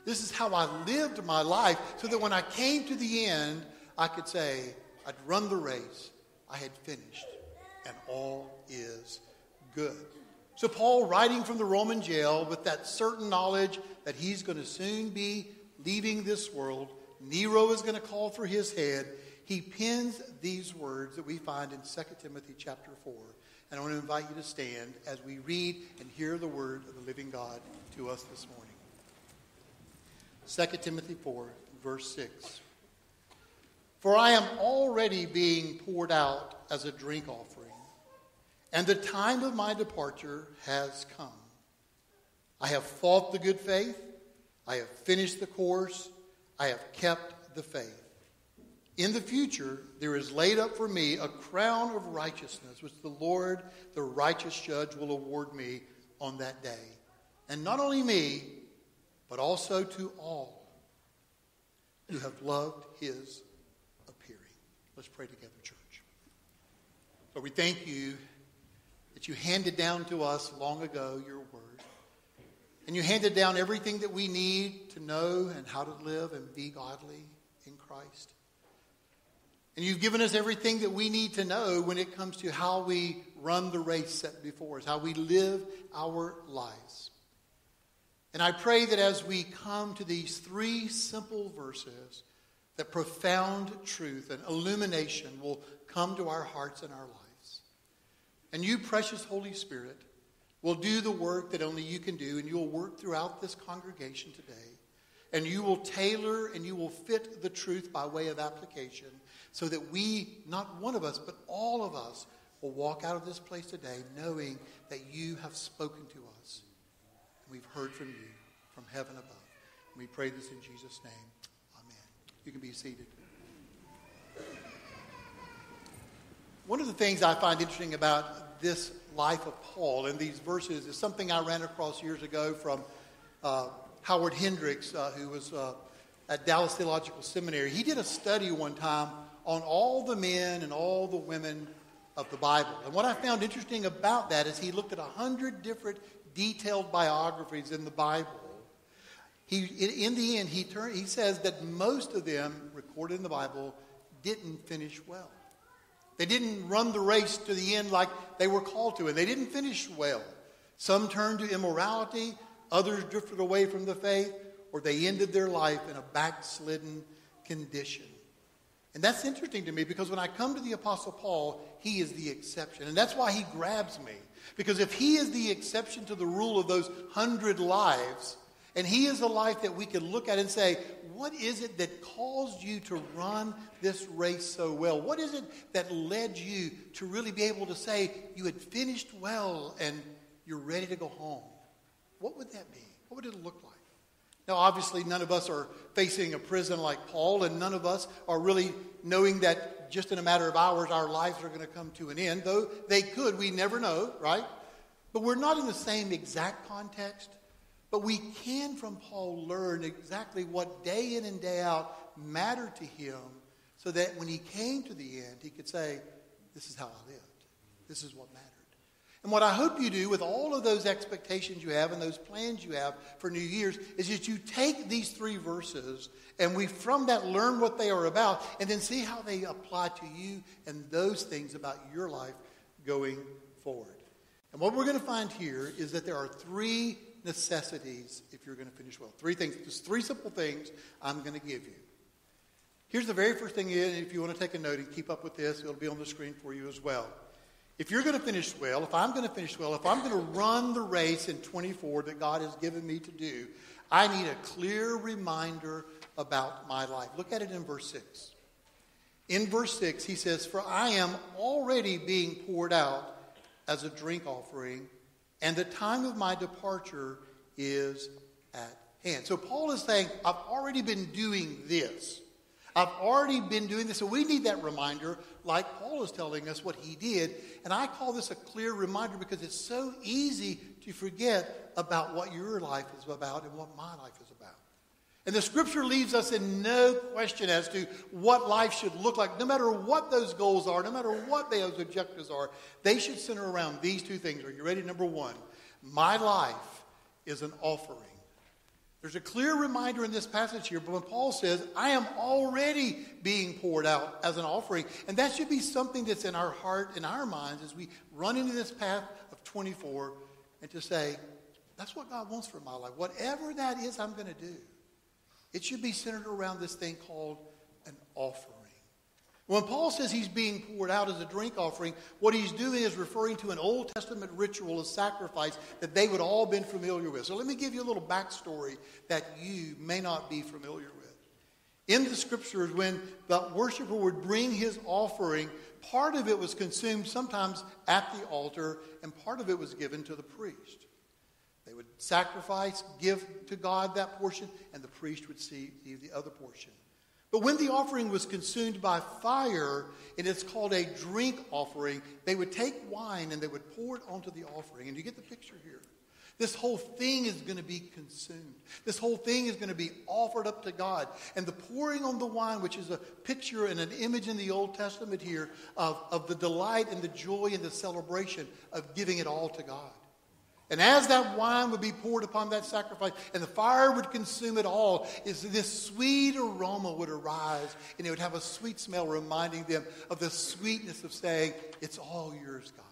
This 0.05 0.23
is 0.23 0.31
how 0.31 0.53
I 0.55 0.65
lived 0.85 1.25
my 1.25 1.43
life 1.43 1.79
so 1.99 2.07
that 2.09 2.21
when 2.21 2.33
I 2.33 2.43
came 2.43 2.85
to 2.85 2.95
the 2.95 3.27
end, 3.27 3.65
I 3.97 4.09
could 4.09 4.27
say, 4.27 4.75
I'd 5.07 5.15
run 5.27 5.49
the 5.49 5.57
race, 5.57 6.11
I 6.51 6.57
had 6.57 6.73
finished, 6.83 7.27
and 7.87 7.95
all 8.09 8.65
is 8.69 9.21
good. 9.75 9.97
So, 10.57 10.69
Paul, 10.69 11.07
writing 11.07 11.43
from 11.43 11.59
the 11.59 11.65
Roman 11.65 12.03
jail 12.03 12.45
with 12.45 12.65
that 12.65 12.87
certain 12.87 13.31
knowledge 13.31 13.79
that 14.05 14.15
he's 14.15 14.43
going 14.43 14.59
to 14.59 14.67
soon 14.67 15.11
be 15.11 15.49
leaving 15.85 16.23
this 16.23 16.53
world, 16.53 16.93
Nero 17.21 17.71
is 17.73 17.83
going 17.83 17.95
to 17.95 18.01
call 18.01 18.31
for 18.31 18.47
his 18.47 18.73
head. 18.75 19.07
He 19.45 19.61
pins 19.61 20.21
these 20.41 20.75
words 20.75 21.17
that 21.17 21.27
we 21.27 21.39
find 21.39 21.73
in 21.73 21.81
2 21.81 22.03
Timothy 22.21 22.55
chapter 22.59 22.91
4. 23.05 23.15
And 23.70 23.78
I 23.78 23.82
want 23.82 23.94
to 23.94 24.00
invite 24.00 24.25
you 24.28 24.34
to 24.34 24.43
stand 24.43 24.94
as 25.06 25.25
we 25.25 25.38
read 25.38 25.76
and 26.00 26.11
hear 26.11 26.38
the 26.38 26.49
word 26.49 26.82
of 26.88 26.94
the 26.96 27.02
living 27.02 27.31
God 27.31 27.61
to 27.96 28.08
us 28.08 28.22
this 28.25 28.46
morning. 28.49 28.70
2 30.49 30.78
Timothy 30.78 31.14
4, 31.14 31.46
verse 31.82 32.12
6. 32.17 32.61
For 34.00 34.17
I 34.17 34.31
am 34.31 34.43
already 34.58 35.25
being 35.25 35.78
poured 35.78 36.11
out 36.11 36.64
as 36.70 36.84
a 36.84 36.90
drink 36.90 37.28
offering, 37.28 37.70
and 38.72 38.87
the 38.87 38.96
time 38.96 39.44
of 39.44 39.55
my 39.55 39.75
departure 39.75 40.49
has 40.66 41.06
come. 41.16 41.28
I 42.61 42.69
have 42.69 42.82
fought 42.82 43.31
the 43.31 43.38
good 43.38 43.61
faith, 43.61 43.96
I 44.66 44.76
have 44.76 44.88
finished 44.88 45.38
the 45.38 45.46
course, 45.46 46.08
I 46.58 46.69
have 46.69 46.93
kept 46.93 47.55
the 47.55 47.62
faith. 47.62 48.10
In 49.00 49.14
the 49.14 49.20
future, 49.23 49.81
there 49.99 50.14
is 50.14 50.31
laid 50.31 50.58
up 50.58 50.76
for 50.76 50.87
me 50.87 51.14
a 51.14 51.26
crown 51.26 51.97
of 51.97 52.08
righteousness, 52.08 52.82
which 52.82 52.93
the 53.00 53.08
Lord, 53.08 53.62
the 53.94 54.02
righteous 54.02 54.61
judge, 54.61 54.94
will 54.94 55.11
award 55.11 55.55
me 55.55 55.81
on 56.20 56.37
that 56.37 56.62
day. 56.62 56.85
And 57.49 57.64
not 57.64 57.81
only 57.81 58.02
me, 58.02 58.43
but 59.31 59.38
also 59.38 59.85
to 59.85 60.12
all 60.19 60.69
who 62.11 62.19
have 62.19 62.43
loved 62.43 62.85
his 63.00 63.41
appearing. 64.06 64.43
Let's 64.97 65.08
pray 65.08 65.25
together, 65.25 65.55
church. 65.62 66.02
Lord, 67.35 67.44
we 67.44 67.49
thank 67.49 67.87
you 67.87 68.19
that 69.14 69.29
you 69.29 69.32
handed 69.32 69.79
down 69.79 70.05
to 70.11 70.23
us 70.25 70.52
long 70.61 70.82
ago 70.82 71.23
your 71.26 71.38
word. 71.38 71.81
And 72.87 72.94
you 72.94 73.00
handed 73.00 73.35
down 73.35 73.56
everything 73.56 74.00
that 74.00 74.12
we 74.12 74.29
need 74.29 74.91
to 74.91 75.00
know 75.00 75.50
and 75.56 75.67
how 75.67 75.85
to 75.85 76.05
live 76.05 76.35
and 76.35 76.55
be 76.55 76.69
godly 76.69 77.25
in 77.67 77.79
Christ. 77.79 78.35
And 79.76 79.84
you've 79.84 80.00
given 80.00 80.20
us 80.20 80.34
everything 80.34 80.81
that 80.81 80.93
we 80.93 81.08
need 81.08 81.34
to 81.34 81.44
know 81.44 81.81
when 81.81 81.99
it 81.99 82.17
comes 82.17 82.37
to 82.38 82.50
how 82.50 82.82
we 82.82 83.22
run 83.37 83.70
the 83.70 83.78
race 83.78 84.11
set 84.11 84.43
before 84.43 84.78
us, 84.78 84.84
how 84.84 84.99
we 84.99 85.14
live 85.14 85.64
our 85.94 86.34
lives. 86.49 87.11
And 88.32 88.43
I 88.43 88.52
pray 88.52 88.84
that 88.87 88.99
as 88.99 89.25
we 89.25 89.44
come 89.44 89.94
to 89.94 90.05
these 90.05 90.38
three 90.38 90.88
simple 90.88 91.52
verses, 91.56 92.22
that 92.76 92.93
profound 92.93 93.70
truth 93.84 94.31
and 94.31 94.43
illumination 94.49 95.31
will 95.43 95.61
come 95.87 96.16
to 96.16 96.28
our 96.28 96.43
hearts 96.43 96.82
and 96.82 96.93
our 96.93 97.06
lives. 97.06 97.61
And 98.52 98.64
you, 98.64 98.78
precious 98.78 99.25
Holy 99.25 99.52
Spirit, 99.52 100.00
will 100.62 100.75
do 100.75 101.00
the 101.00 101.11
work 101.11 101.52
that 101.52 101.62
only 101.62 101.82
you 101.82 101.99
can 101.99 102.16
do, 102.16 102.38
and 102.38 102.49
you'll 102.49 102.69
work 102.69 102.99
throughout 102.99 103.40
this 103.40 103.55
congregation 103.55 104.32
today. 104.32 104.55
And 105.32 105.46
you 105.46 105.62
will 105.62 105.76
tailor 105.76 106.46
and 106.46 106.64
you 106.64 106.75
will 106.75 106.88
fit 106.88 107.43
the 107.43 107.49
truth 107.49 107.93
by 107.93 108.06
way 108.06 108.28
of 108.28 108.38
application 108.38 109.08
so 109.52 109.69
that 109.69 109.91
we, 109.91 110.38
not 110.49 110.81
one 110.81 110.94
of 110.94 111.05
us, 111.05 111.19
but 111.19 111.37
all 111.47 111.82
of 111.85 111.94
us, 111.94 112.26
will 112.61 112.73
walk 112.73 113.05
out 113.05 113.17
of 113.17 113.25
this 113.25 113.38
place 113.38 113.67
today 113.67 113.99
knowing 114.17 114.58
that 114.91 115.00
you 115.11 115.37
have 115.37 115.56
spoken 115.56 116.05
to 116.06 116.19
us. 116.41 116.61
We've 117.50 117.64
heard 117.75 117.93
from 117.93 118.08
you 118.08 118.29
from 118.75 118.85
heaven 118.93 119.12
above. 119.12 119.37
we 119.97 120.06
pray 120.06 120.31
this 120.31 120.50
in 120.50 120.61
Jesus' 120.61 121.00
name. 121.05 121.12
Amen. 121.76 121.97
You 122.44 122.52
can 122.52 122.61
be 122.61 122.73
seated. 122.73 123.06
One 126.67 126.81
of 126.81 126.87
the 126.87 126.93
things 126.93 127.23
I 127.23 127.35
find 127.35 127.61
interesting 127.61 127.94
about 127.94 128.61
this 128.61 128.93
life 129.17 129.47
of 129.47 129.61
Paul 129.62 130.06
and 130.06 130.19
these 130.19 130.38
verses 130.38 130.87
is 130.87 130.97
something 130.97 131.32
I 131.32 131.41
ran 131.41 131.62
across 131.62 132.02
years 132.02 132.23
ago 132.23 132.55
from 132.55 132.85
uh, 133.43 133.69
Howard 134.02 134.35
Hendricks, 134.35 134.94
uh, 134.94 135.11
who 135.16 135.30
was 135.30 135.52
uh, 135.52 135.75
at 136.28 136.47
Dallas 136.47 136.75
Theological 136.76 137.23
Seminary. 137.23 137.71
He 137.71 137.83
did 137.83 137.99
a 137.99 138.04
study 138.04 138.52
one 138.52 138.75
time 138.75 139.09
on 139.50 139.62
all 139.62 140.04
the 140.04 140.14
men 140.14 140.62
and 140.62 140.73
all 140.73 141.09
the 141.09 141.16
women 141.16 141.66
of 142.16 142.30
the 142.30 142.37
Bible. 142.37 142.71
And 142.85 142.95
what 142.95 143.04
I 143.04 143.14
found 143.14 143.42
interesting 143.42 143.85
about 143.85 144.30
that 144.30 144.47
is 144.47 144.57
he 144.57 144.71
looked 144.71 144.92
at 144.92 145.00
a 145.00 145.02
hundred 145.02 145.62
different 145.62 145.99
detailed 146.35 146.92
biographies 146.92 147.73
in 147.73 147.85
the 147.85 147.90
Bible. 147.90 148.30
He, 149.47 149.64
in 150.04 150.14
the 150.14 150.38
end, 150.38 150.49
he, 150.49 150.62
turn, 150.62 150.95
he 150.95 151.04
says 151.04 151.40
that 151.40 151.64
most 151.64 152.14
of 152.14 152.25
them 152.25 152.71
recorded 152.75 153.16
in 153.16 153.25
the 153.25 153.28
Bible 153.28 153.75
didn't 154.23 154.64
finish 154.69 155.00
well. 155.04 155.33
They 156.16 156.26
didn't 156.26 156.69
run 156.69 156.92
the 156.92 157.00
race 157.00 157.37
to 157.38 157.52
the 157.52 157.75
end 157.75 157.90
like 157.90 158.09
they 158.38 158.47
were 158.47 158.61
called 158.61 158.99
to, 158.99 159.09
and 159.09 159.19
they 159.19 159.26
didn't 159.26 159.49
finish 159.49 159.90
well. 159.90 160.23
Some 160.76 161.09
turned 161.09 161.40
to 161.40 161.52
immorality, 161.52 162.35
others 162.71 163.02
drifted 163.02 163.40
away 163.40 163.66
from 163.66 163.85
the 163.85 163.97
faith, 163.97 164.33
or 164.71 164.80
they 164.80 165.09
ended 165.09 165.33
their 165.33 165.49
life 165.49 165.80
in 165.90 165.97
a 165.97 166.04
backslidden 166.12 167.02
condition. 167.45 168.07
And 168.94 169.04
that's 169.04 169.25
interesting 169.25 169.64
to 169.66 169.73
me 169.73 169.85
because 169.85 170.11
when 170.11 170.18
I 170.18 170.26
come 170.26 170.54
to 170.54 170.61
the 170.61 170.73
Apostle 170.73 171.12
Paul, 171.12 171.61
he 171.78 172.00
is 172.00 172.12
the 172.12 172.28
exception. 172.28 172.88
And 172.88 172.97
that's 172.97 173.14
why 173.14 173.30
he 173.30 173.44
grabs 173.52 173.99
me. 174.00 174.14
Because 174.56 174.80
if 174.80 174.92
he 174.92 175.16
is 175.16 175.30
the 175.30 175.50
exception 175.50 176.04
to 176.06 176.14
the 176.14 176.26
rule 176.26 176.59
of 176.59 176.66
those 176.66 176.90
hundred 177.12 177.61
lives, 177.61 178.37
and 178.76 178.87
he 178.87 179.06
is 179.06 179.20
a 179.20 179.26
life 179.26 179.62
that 179.62 179.75
we 179.75 179.87
can 179.87 180.11
look 180.11 180.28
at 180.28 180.38
and 180.38 180.49
say, 180.49 180.78
what 181.12 181.35
is 181.35 181.62
it 181.62 181.78
that 181.78 182.02
caused 182.02 182.62
you 182.62 182.80
to 182.80 182.97
run 183.14 183.54
this 183.82 184.06
race 184.14 184.47
so 184.47 184.73
well? 184.73 185.00
What 185.00 185.18
is 185.18 185.35
it 185.35 185.44
that 185.73 185.92
led 185.92 186.38
you 186.38 186.70
to 186.94 187.06
really 187.06 187.32
be 187.32 187.42
able 187.44 187.66
to 187.66 187.75
say 187.75 188.12
you 188.35 188.44
had 188.44 188.61
finished 188.61 189.09
well 189.20 189.76
and 189.80 190.00
you're 190.47 190.59
ready 190.59 190.87
to 190.87 190.97
go 190.97 191.09
home? 191.09 191.42
What 192.20 192.37
would 192.38 192.52
that 192.52 192.70
be? 192.73 192.80
What 193.09 193.25
would 193.25 193.35
it 193.35 193.44
look 193.44 193.61
like? 193.62 193.70
Now, 194.50 194.57
obviously, 194.57 195.04
none 195.04 195.23
of 195.23 195.30
us 195.30 195.49
are 195.49 195.69
facing 195.95 196.35
a 196.35 196.38
prison 196.40 196.80
like 196.80 197.07
Paul, 197.07 197.45
and 197.45 197.61
none 197.61 197.73
of 197.73 197.87
us 197.87 198.09
are 198.26 198.40
really 198.40 198.75
knowing 199.04 199.38
that 199.40 199.92
just 199.92 200.11
in 200.11 200.19
a 200.19 200.23
matter 200.23 200.49
of 200.49 200.57
hours 200.57 200.90
our 200.90 201.09
lives 201.09 201.37
are 201.45 201.49
going 201.49 201.61
to 201.61 201.69
come 201.69 201.92
to 201.92 202.11
an 202.11 202.19
end, 202.19 202.42
though 202.42 202.66
they 202.88 203.00
could. 203.00 203.38
We 203.38 203.52
never 203.52 203.78
know, 203.78 204.12
right? 204.19 204.42
But 205.12 205.23
we're 205.23 205.37
not 205.37 205.57
in 205.59 205.66
the 205.66 205.73
same 205.73 206.11
exact 206.11 206.66
context. 206.66 207.30
But 207.92 208.02
we 208.02 208.19
can, 208.42 208.75
from 208.75 208.97
Paul, 208.97 209.47
learn 209.47 209.85
exactly 209.85 210.42
what 210.42 210.85
day 210.85 211.14
in 211.14 211.26
and 211.26 211.40
day 211.40 211.61
out 211.61 211.97
mattered 212.19 212.75
to 212.75 212.85
him 212.85 213.21
so 213.76 213.92
that 213.92 214.16
when 214.16 214.26
he 214.26 214.38
came 214.38 214.83
to 214.83 214.95
the 214.95 215.19
end, 215.19 215.37
he 215.40 215.50
could 215.50 215.69
say, 215.69 216.00
This 216.57 216.71
is 216.71 216.75
how 216.75 216.87
I 216.87 217.09
lived. 217.09 217.45
This 217.87 218.02
is 218.02 218.16
what 218.16 218.35
mattered. 218.35 218.60
And 219.23 219.31
what 219.31 219.43
I 219.43 219.53
hope 219.53 219.79
you 219.79 219.91
do 219.91 220.09
with 220.09 220.23
all 220.23 220.55
of 220.55 220.65
those 220.65 220.87
expectations 220.87 221.62
you 221.62 221.71
have 221.71 221.93
and 221.93 222.00
those 222.00 222.17
plans 222.17 222.65
you 222.65 222.73
have 222.73 222.95
for 223.19 223.31
New 223.31 223.39
Year's 223.39 223.77
is 223.99 224.09
that 224.09 224.27
you 224.27 224.39
take 224.39 224.89
these 224.89 225.11
three 225.11 225.37
verses 225.37 226.09
and 226.39 226.57
we 226.57 226.67
from 226.67 227.07
that 227.07 227.27
learn 227.27 227.61
what 227.61 227.77
they 227.77 227.91
are 227.91 228.07
about 228.07 228.43
and 228.61 228.69
then 228.69 228.81
see 228.81 229.00
how 229.00 229.21
they 229.21 229.45
apply 229.45 229.89
to 229.89 230.07
you 230.17 230.43
and 230.67 230.85
those 230.91 231.23
things 231.23 231.55
about 231.55 231.79
your 231.95 232.09
life 232.09 232.33
going 232.87 233.19
forward. 233.62 233.95
And 234.53 234.61
what 234.61 234.75
we're 234.75 234.87
going 234.87 234.99
to 234.99 235.05
find 235.05 235.31
here 235.31 235.73
is 235.77 235.93
that 235.93 236.07
there 236.07 236.17
are 236.17 236.27
three 236.27 236.97
necessities 237.23 238.23
if 238.33 238.47
you're 238.47 238.55
going 238.55 238.71
to 238.71 238.77
finish 238.77 238.99
well. 238.99 239.12
Three 239.19 239.35
things, 239.35 239.55
just 239.65 239.85
three 239.85 240.00
simple 240.00 240.31
things 240.31 240.71
I'm 241.03 241.21
going 241.21 241.39
to 241.39 241.47
give 241.47 241.65
you. 241.65 241.75
Here's 242.89 243.07
the 243.07 243.15
very 243.15 243.35
first 243.35 243.55
thing, 243.55 243.71
and 243.71 243.97
if 243.97 244.12
you 244.12 244.21
want 244.21 244.33
to 244.33 244.39
take 244.39 244.55
a 244.55 244.59
note 244.59 244.79
and 244.79 244.91
keep 244.93 245.11
up 245.11 245.23
with 245.23 245.37
this, 245.37 245.61
it'll 245.61 245.75
be 245.75 245.87
on 245.87 245.99
the 245.99 246.07
screen 246.07 246.35
for 246.35 246.53
you 246.53 246.69
as 246.69 246.83
well. 246.83 247.07
If 247.80 247.90
you're 247.90 248.02
going 248.02 248.14
to 248.14 248.20
finish 248.20 248.54
well, 248.60 248.82
if 248.82 248.94
I'm 248.94 249.12
going 249.12 249.26
to 249.26 249.34
finish 249.34 249.58
well, 249.58 249.75
if 249.75 249.87
I'm 249.87 250.00
going 250.00 250.10
to 250.10 250.32
run 250.38 250.75
the 250.75 250.82
race 250.82 251.30
in 251.30 251.38
24 251.38 252.02
that 252.02 252.20
God 252.20 252.42
has 252.42 252.54
given 252.56 252.87
me 252.87 252.99
to 252.99 253.10
do, 253.10 253.46
I 253.90 254.06
need 254.06 254.28
a 254.28 254.34
clear 254.42 254.96
reminder 254.96 255.87
about 256.18 256.68
my 256.68 256.84
life. 256.84 257.08
Look 257.16 257.32
at 257.32 257.40
it 257.40 257.50
in 257.50 257.64
verse 257.64 257.90
6. 257.90 258.32
In 259.30 259.46
verse 259.46 259.78
6, 259.78 260.04
he 260.04 260.14
says, 260.14 260.44
For 260.44 260.60
I 260.60 260.90
am 260.90 261.08
already 261.38 261.96
being 261.96 262.34
poured 262.34 262.75
out 262.75 263.14
as 263.66 263.82
a 263.82 263.88
drink 263.88 264.26
offering, 264.26 264.87
and 265.40 265.56
the 265.56 265.64
time 265.64 266.04
of 266.04 266.18
my 266.18 266.34
departure 266.34 267.16
is 267.56 268.10
at 268.52 268.76
hand. 269.02 269.25
So 269.25 269.38
Paul 269.38 269.70
is 269.70 269.80
saying, 269.80 270.08
I've 270.22 270.34
already 270.50 270.82
been 270.82 271.06
doing 271.12 271.56
this. 271.64 272.20
I've 272.77 272.89
already 273.00 273.41
been 273.41 273.67
doing 273.67 273.87
this. 273.87 273.99
So 273.99 274.07
we 274.07 274.25
need 274.25 274.45
that 274.45 274.62
reminder, 274.62 275.19
like 275.45 275.67
Paul 275.79 276.03
is 276.03 276.12
telling 276.12 276.49
us 276.49 276.65
what 276.65 276.77
he 276.77 276.97
did. 276.97 277.35
And 277.65 277.73
I 277.73 277.87
call 277.87 278.12
this 278.12 278.31
a 278.31 278.35
clear 278.35 278.73
reminder 278.73 279.17
because 279.17 279.43
it's 279.43 279.61
so 279.61 279.95
easy 280.03 280.61
to 280.85 280.93
forget 280.93 281.73
about 281.77 282.15
what 282.15 282.33
your 282.33 282.61
life 282.61 282.87
is 282.99 283.09
about 283.09 283.45
and 283.45 283.55
what 283.55 283.77
my 283.77 283.95
life 283.97 284.15
is 284.23 284.31
about. 284.31 284.55
And 285.27 285.35
the 285.35 285.43
scripture 285.43 285.85
leaves 285.85 286.15
us 286.15 286.33
in 286.33 286.62
no 286.62 286.95
question 286.95 287.50
as 287.50 287.69
to 287.69 287.87
what 288.11 288.49
life 288.49 288.73
should 288.73 288.95
look 288.97 289.17
like. 289.17 289.39
No 289.39 289.45
matter 289.45 289.71
what 289.71 290.11
those 290.11 290.33
goals 290.33 290.67
are, 290.67 290.83
no 290.83 290.91
matter 290.91 291.12
what 291.12 291.50
those 291.50 291.79
objectives 291.79 292.31
are, 292.31 292.50
they 292.83 292.99
should 292.99 293.19
center 293.19 293.49
around 293.49 293.81
these 293.83 294.03
two 294.03 294.17
things. 294.17 294.43
Are 294.45 294.50
you 294.50 294.65
ready? 294.65 294.83
Number 294.83 295.05
one, 295.05 295.35
my 295.83 296.17
life 296.17 296.55
is 297.27 297.43
an 297.43 297.53
offering. 297.61 298.10
There's 299.00 299.16
a 299.16 299.21
clear 299.21 299.57
reminder 299.57 300.04
in 300.04 300.12
this 300.12 300.26
passage 300.26 300.69
here, 300.69 300.78
but 300.78 300.92
when 300.92 301.02
Paul 301.02 301.33
says, 301.33 301.66
I 301.75 301.90
am 301.90 302.07
already 302.19 302.99
being 303.23 303.54
poured 303.54 303.87
out 303.87 304.21
as 304.23 304.37
an 304.37 304.45
offering, 304.45 304.85
and 305.09 305.16
that 305.16 305.33
should 305.33 305.49
be 305.49 305.61
something 305.61 306.04
that's 306.04 306.26
in 306.26 306.35
our 306.35 306.50
heart, 306.50 306.97
in 306.99 307.04
our 307.07 307.25
minds, 307.25 307.62
as 307.62 307.75
we 307.75 307.88
run 308.14 308.37
into 308.37 308.52
this 308.52 308.71
path 308.71 309.04
of 309.33 309.42
24, 309.45 310.12
and 310.61 310.71
to 310.71 310.83
say, 310.83 311.16
that's 311.78 311.97
what 311.97 312.11
God 312.11 312.28
wants 312.28 312.47
for 312.47 312.61
my 312.61 312.75
life. 312.75 312.92
Whatever 312.97 313.54
that 313.54 313.78
is, 313.78 313.99
I'm 313.99 314.12
going 314.12 314.26
to 314.26 314.35
do. 314.35 314.54
It 315.54 315.64
should 315.64 315.80
be 315.80 315.92
centered 315.92 316.26
around 316.26 316.61
this 316.61 316.75
thing 316.75 316.97
called 317.07 317.38
an 317.87 317.97
offering. 318.14 318.60
When 319.50 319.64
Paul 319.64 319.90
says 319.90 320.12
he's 320.12 320.28
being 320.28 320.62
poured 320.62 320.92
out 320.92 321.09
as 321.09 321.21
a 321.21 321.25
drink 321.25 321.54
offering, 321.59 321.92
what 322.21 322.35
he's 322.35 322.52
doing 322.52 322.85
is 322.85 322.95
referring 322.95 323.35
to 323.38 323.50
an 323.50 323.59
Old 323.59 323.88
Testament 323.88 324.30
ritual 324.37 324.78
of 324.78 324.87
sacrifice 324.87 325.59
that 325.80 325.92
they 325.92 326.07
would 326.07 326.21
all 326.21 326.47
been 326.47 326.62
familiar 326.62 327.11
with. 327.11 327.26
So 327.26 327.35
let 327.35 327.49
me 327.49 327.57
give 327.57 327.75
you 327.75 327.83
a 327.83 327.88
little 327.88 328.00
backstory 328.00 328.76
that 329.09 329.25
you 329.42 329.75
may 329.80 330.00
not 330.00 330.30
be 330.30 330.42
familiar 330.42 330.92
with. 330.97 331.16
In 331.88 332.04
the 332.04 332.14
scriptures, 332.14 332.71
when 332.71 333.02
the 333.26 333.49
worshiper 333.52 333.97
would 333.97 334.23
bring 334.23 334.52
his 334.52 334.78
offering, 334.85 335.50
part 335.83 336.14
of 336.14 336.28
it 336.28 336.38
was 336.38 336.54
consumed 336.54 337.09
sometimes 337.09 337.64
at 337.88 338.09
the 338.14 338.25
altar, 338.26 338.78
and 339.02 339.12
part 339.25 339.40
of 339.40 339.50
it 339.50 339.59
was 339.59 339.75
given 339.75 340.04
to 340.04 340.14
the 340.14 340.23
priest. 340.23 340.87
They 341.66 341.75
would 341.75 341.87
sacrifice, 341.99 342.85
give 343.00 343.26
to 343.49 343.57
God 343.57 343.97
that 343.97 344.16
portion, 344.21 344.49
and 344.73 344.80
the 344.80 344.87
priest 344.87 345.26
would 345.26 345.40
see 345.40 345.73
the 345.85 346.16
other 346.16 346.30
portion. 346.30 346.71
But 347.32 347.42
when 347.42 347.56
the 347.58 347.70
offering 347.70 348.10
was 348.10 348.26
consumed 348.26 348.82
by 348.82 349.00
fire, 349.22 349.87
and 350.18 350.26
it's 350.26 350.42
called 350.42 350.72
a 350.72 350.84
drink 350.84 351.40
offering, 351.50 352.02
they 352.25 352.34
would 352.34 352.50
take 352.50 352.75
wine 352.90 353.30
and 353.32 353.40
they 353.40 353.46
would 353.46 353.75
pour 353.76 353.96
it 353.96 354.02
onto 354.08 354.30
the 354.32 354.44
offering. 354.44 354.88
And 354.88 354.96
you 354.96 355.02
get 355.02 355.16
the 355.16 355.22
picture 355.22 355.56
here. 355.62 355.80
This 356.38 356.54
whole 356.54 356.78
thing 356.78 357.26
is 357.26 357.34
going 357.34 357.58
to 357.58 357.62
be 357.62 357.80
consumed. 357.94 358.54
This 358.87 358.96
whole 358.96 359.18
thing 359.18 359.46
is 359.46 359.56
going 359.56 359.68
to 359.68 359.75
be 359.75 359.90
offered 360.06 360.46
up 360.46 360.64
to 360.64 360.72
God. 360.72 361.06
And 361.37 361.44
the 361.44 361.52
pouring 361.52 362.02
on 362.02 362.18
the 362.18 362.25
wine, 362.25 362.62
which 362.62 362.78
is 362.78 362.88
a 362.88 362.96
picture 362.96 363.66
and 363.66 363.78
an 363.78 363.92
image 363.92 364.26
in 364.26 364.38
the 364.38 364.50
Old 364.50 364.75
Testament 364.75 365.20
here 365.20 365.50
of, 365.76 366.02
of 366.10 366.26
the 366.26 366.34
delight 366.34 366.90
and 366.90 367.02
the 367.02 367.08
joy 367.08 367.50
and 367.52 367.62
the 367.62 367.70
celebration 367.70 368.49
of 368.72 368.94
giving 368.94 369.18
it 369.18 369.26
all 369.26 369.50
to 369.50 369.62
God. 369.62 369.90
And 370.71 370.81
as 370.81 371.09
that 371.09 371.37
wine 371.37 371.73
would 371.73 371.81
be 371.81 371.91
poured 371.91 372.23
upon 372.23 372.50
that 372.50 372.65
sacrifice 372.65 373.12
and 373.35 373.43
the 373.43 373.49
fire 373.49 373.91
would 373.91 374.11
consume 374.11 374.57
it 374.57 374.67
all, 374.67 375.09
is 375.25 375.43
this 375.43 375.85
sweet 375.87 376.37
aroma 376.37 376.93
would 376.93 377.11
arise 377.11 377.75
and 377.99 378.07
it 378.07 378.11
would 378.11 378.21
have 378.21 378.35
a 378.35 378.41
sweet 378.41 378.79
smell 378.79 379.07
reminding 379.07 379.65
them 379.65 379.85
of 380.11 380.21
the 380.21 380.31
sweetness 380.31 381.03
of 381.03 381.12
saying, 381.12 381.55
It's 381.81 381.99
all 381.99 382.33
yours, 382.45 382.73
God. 382.77 382.89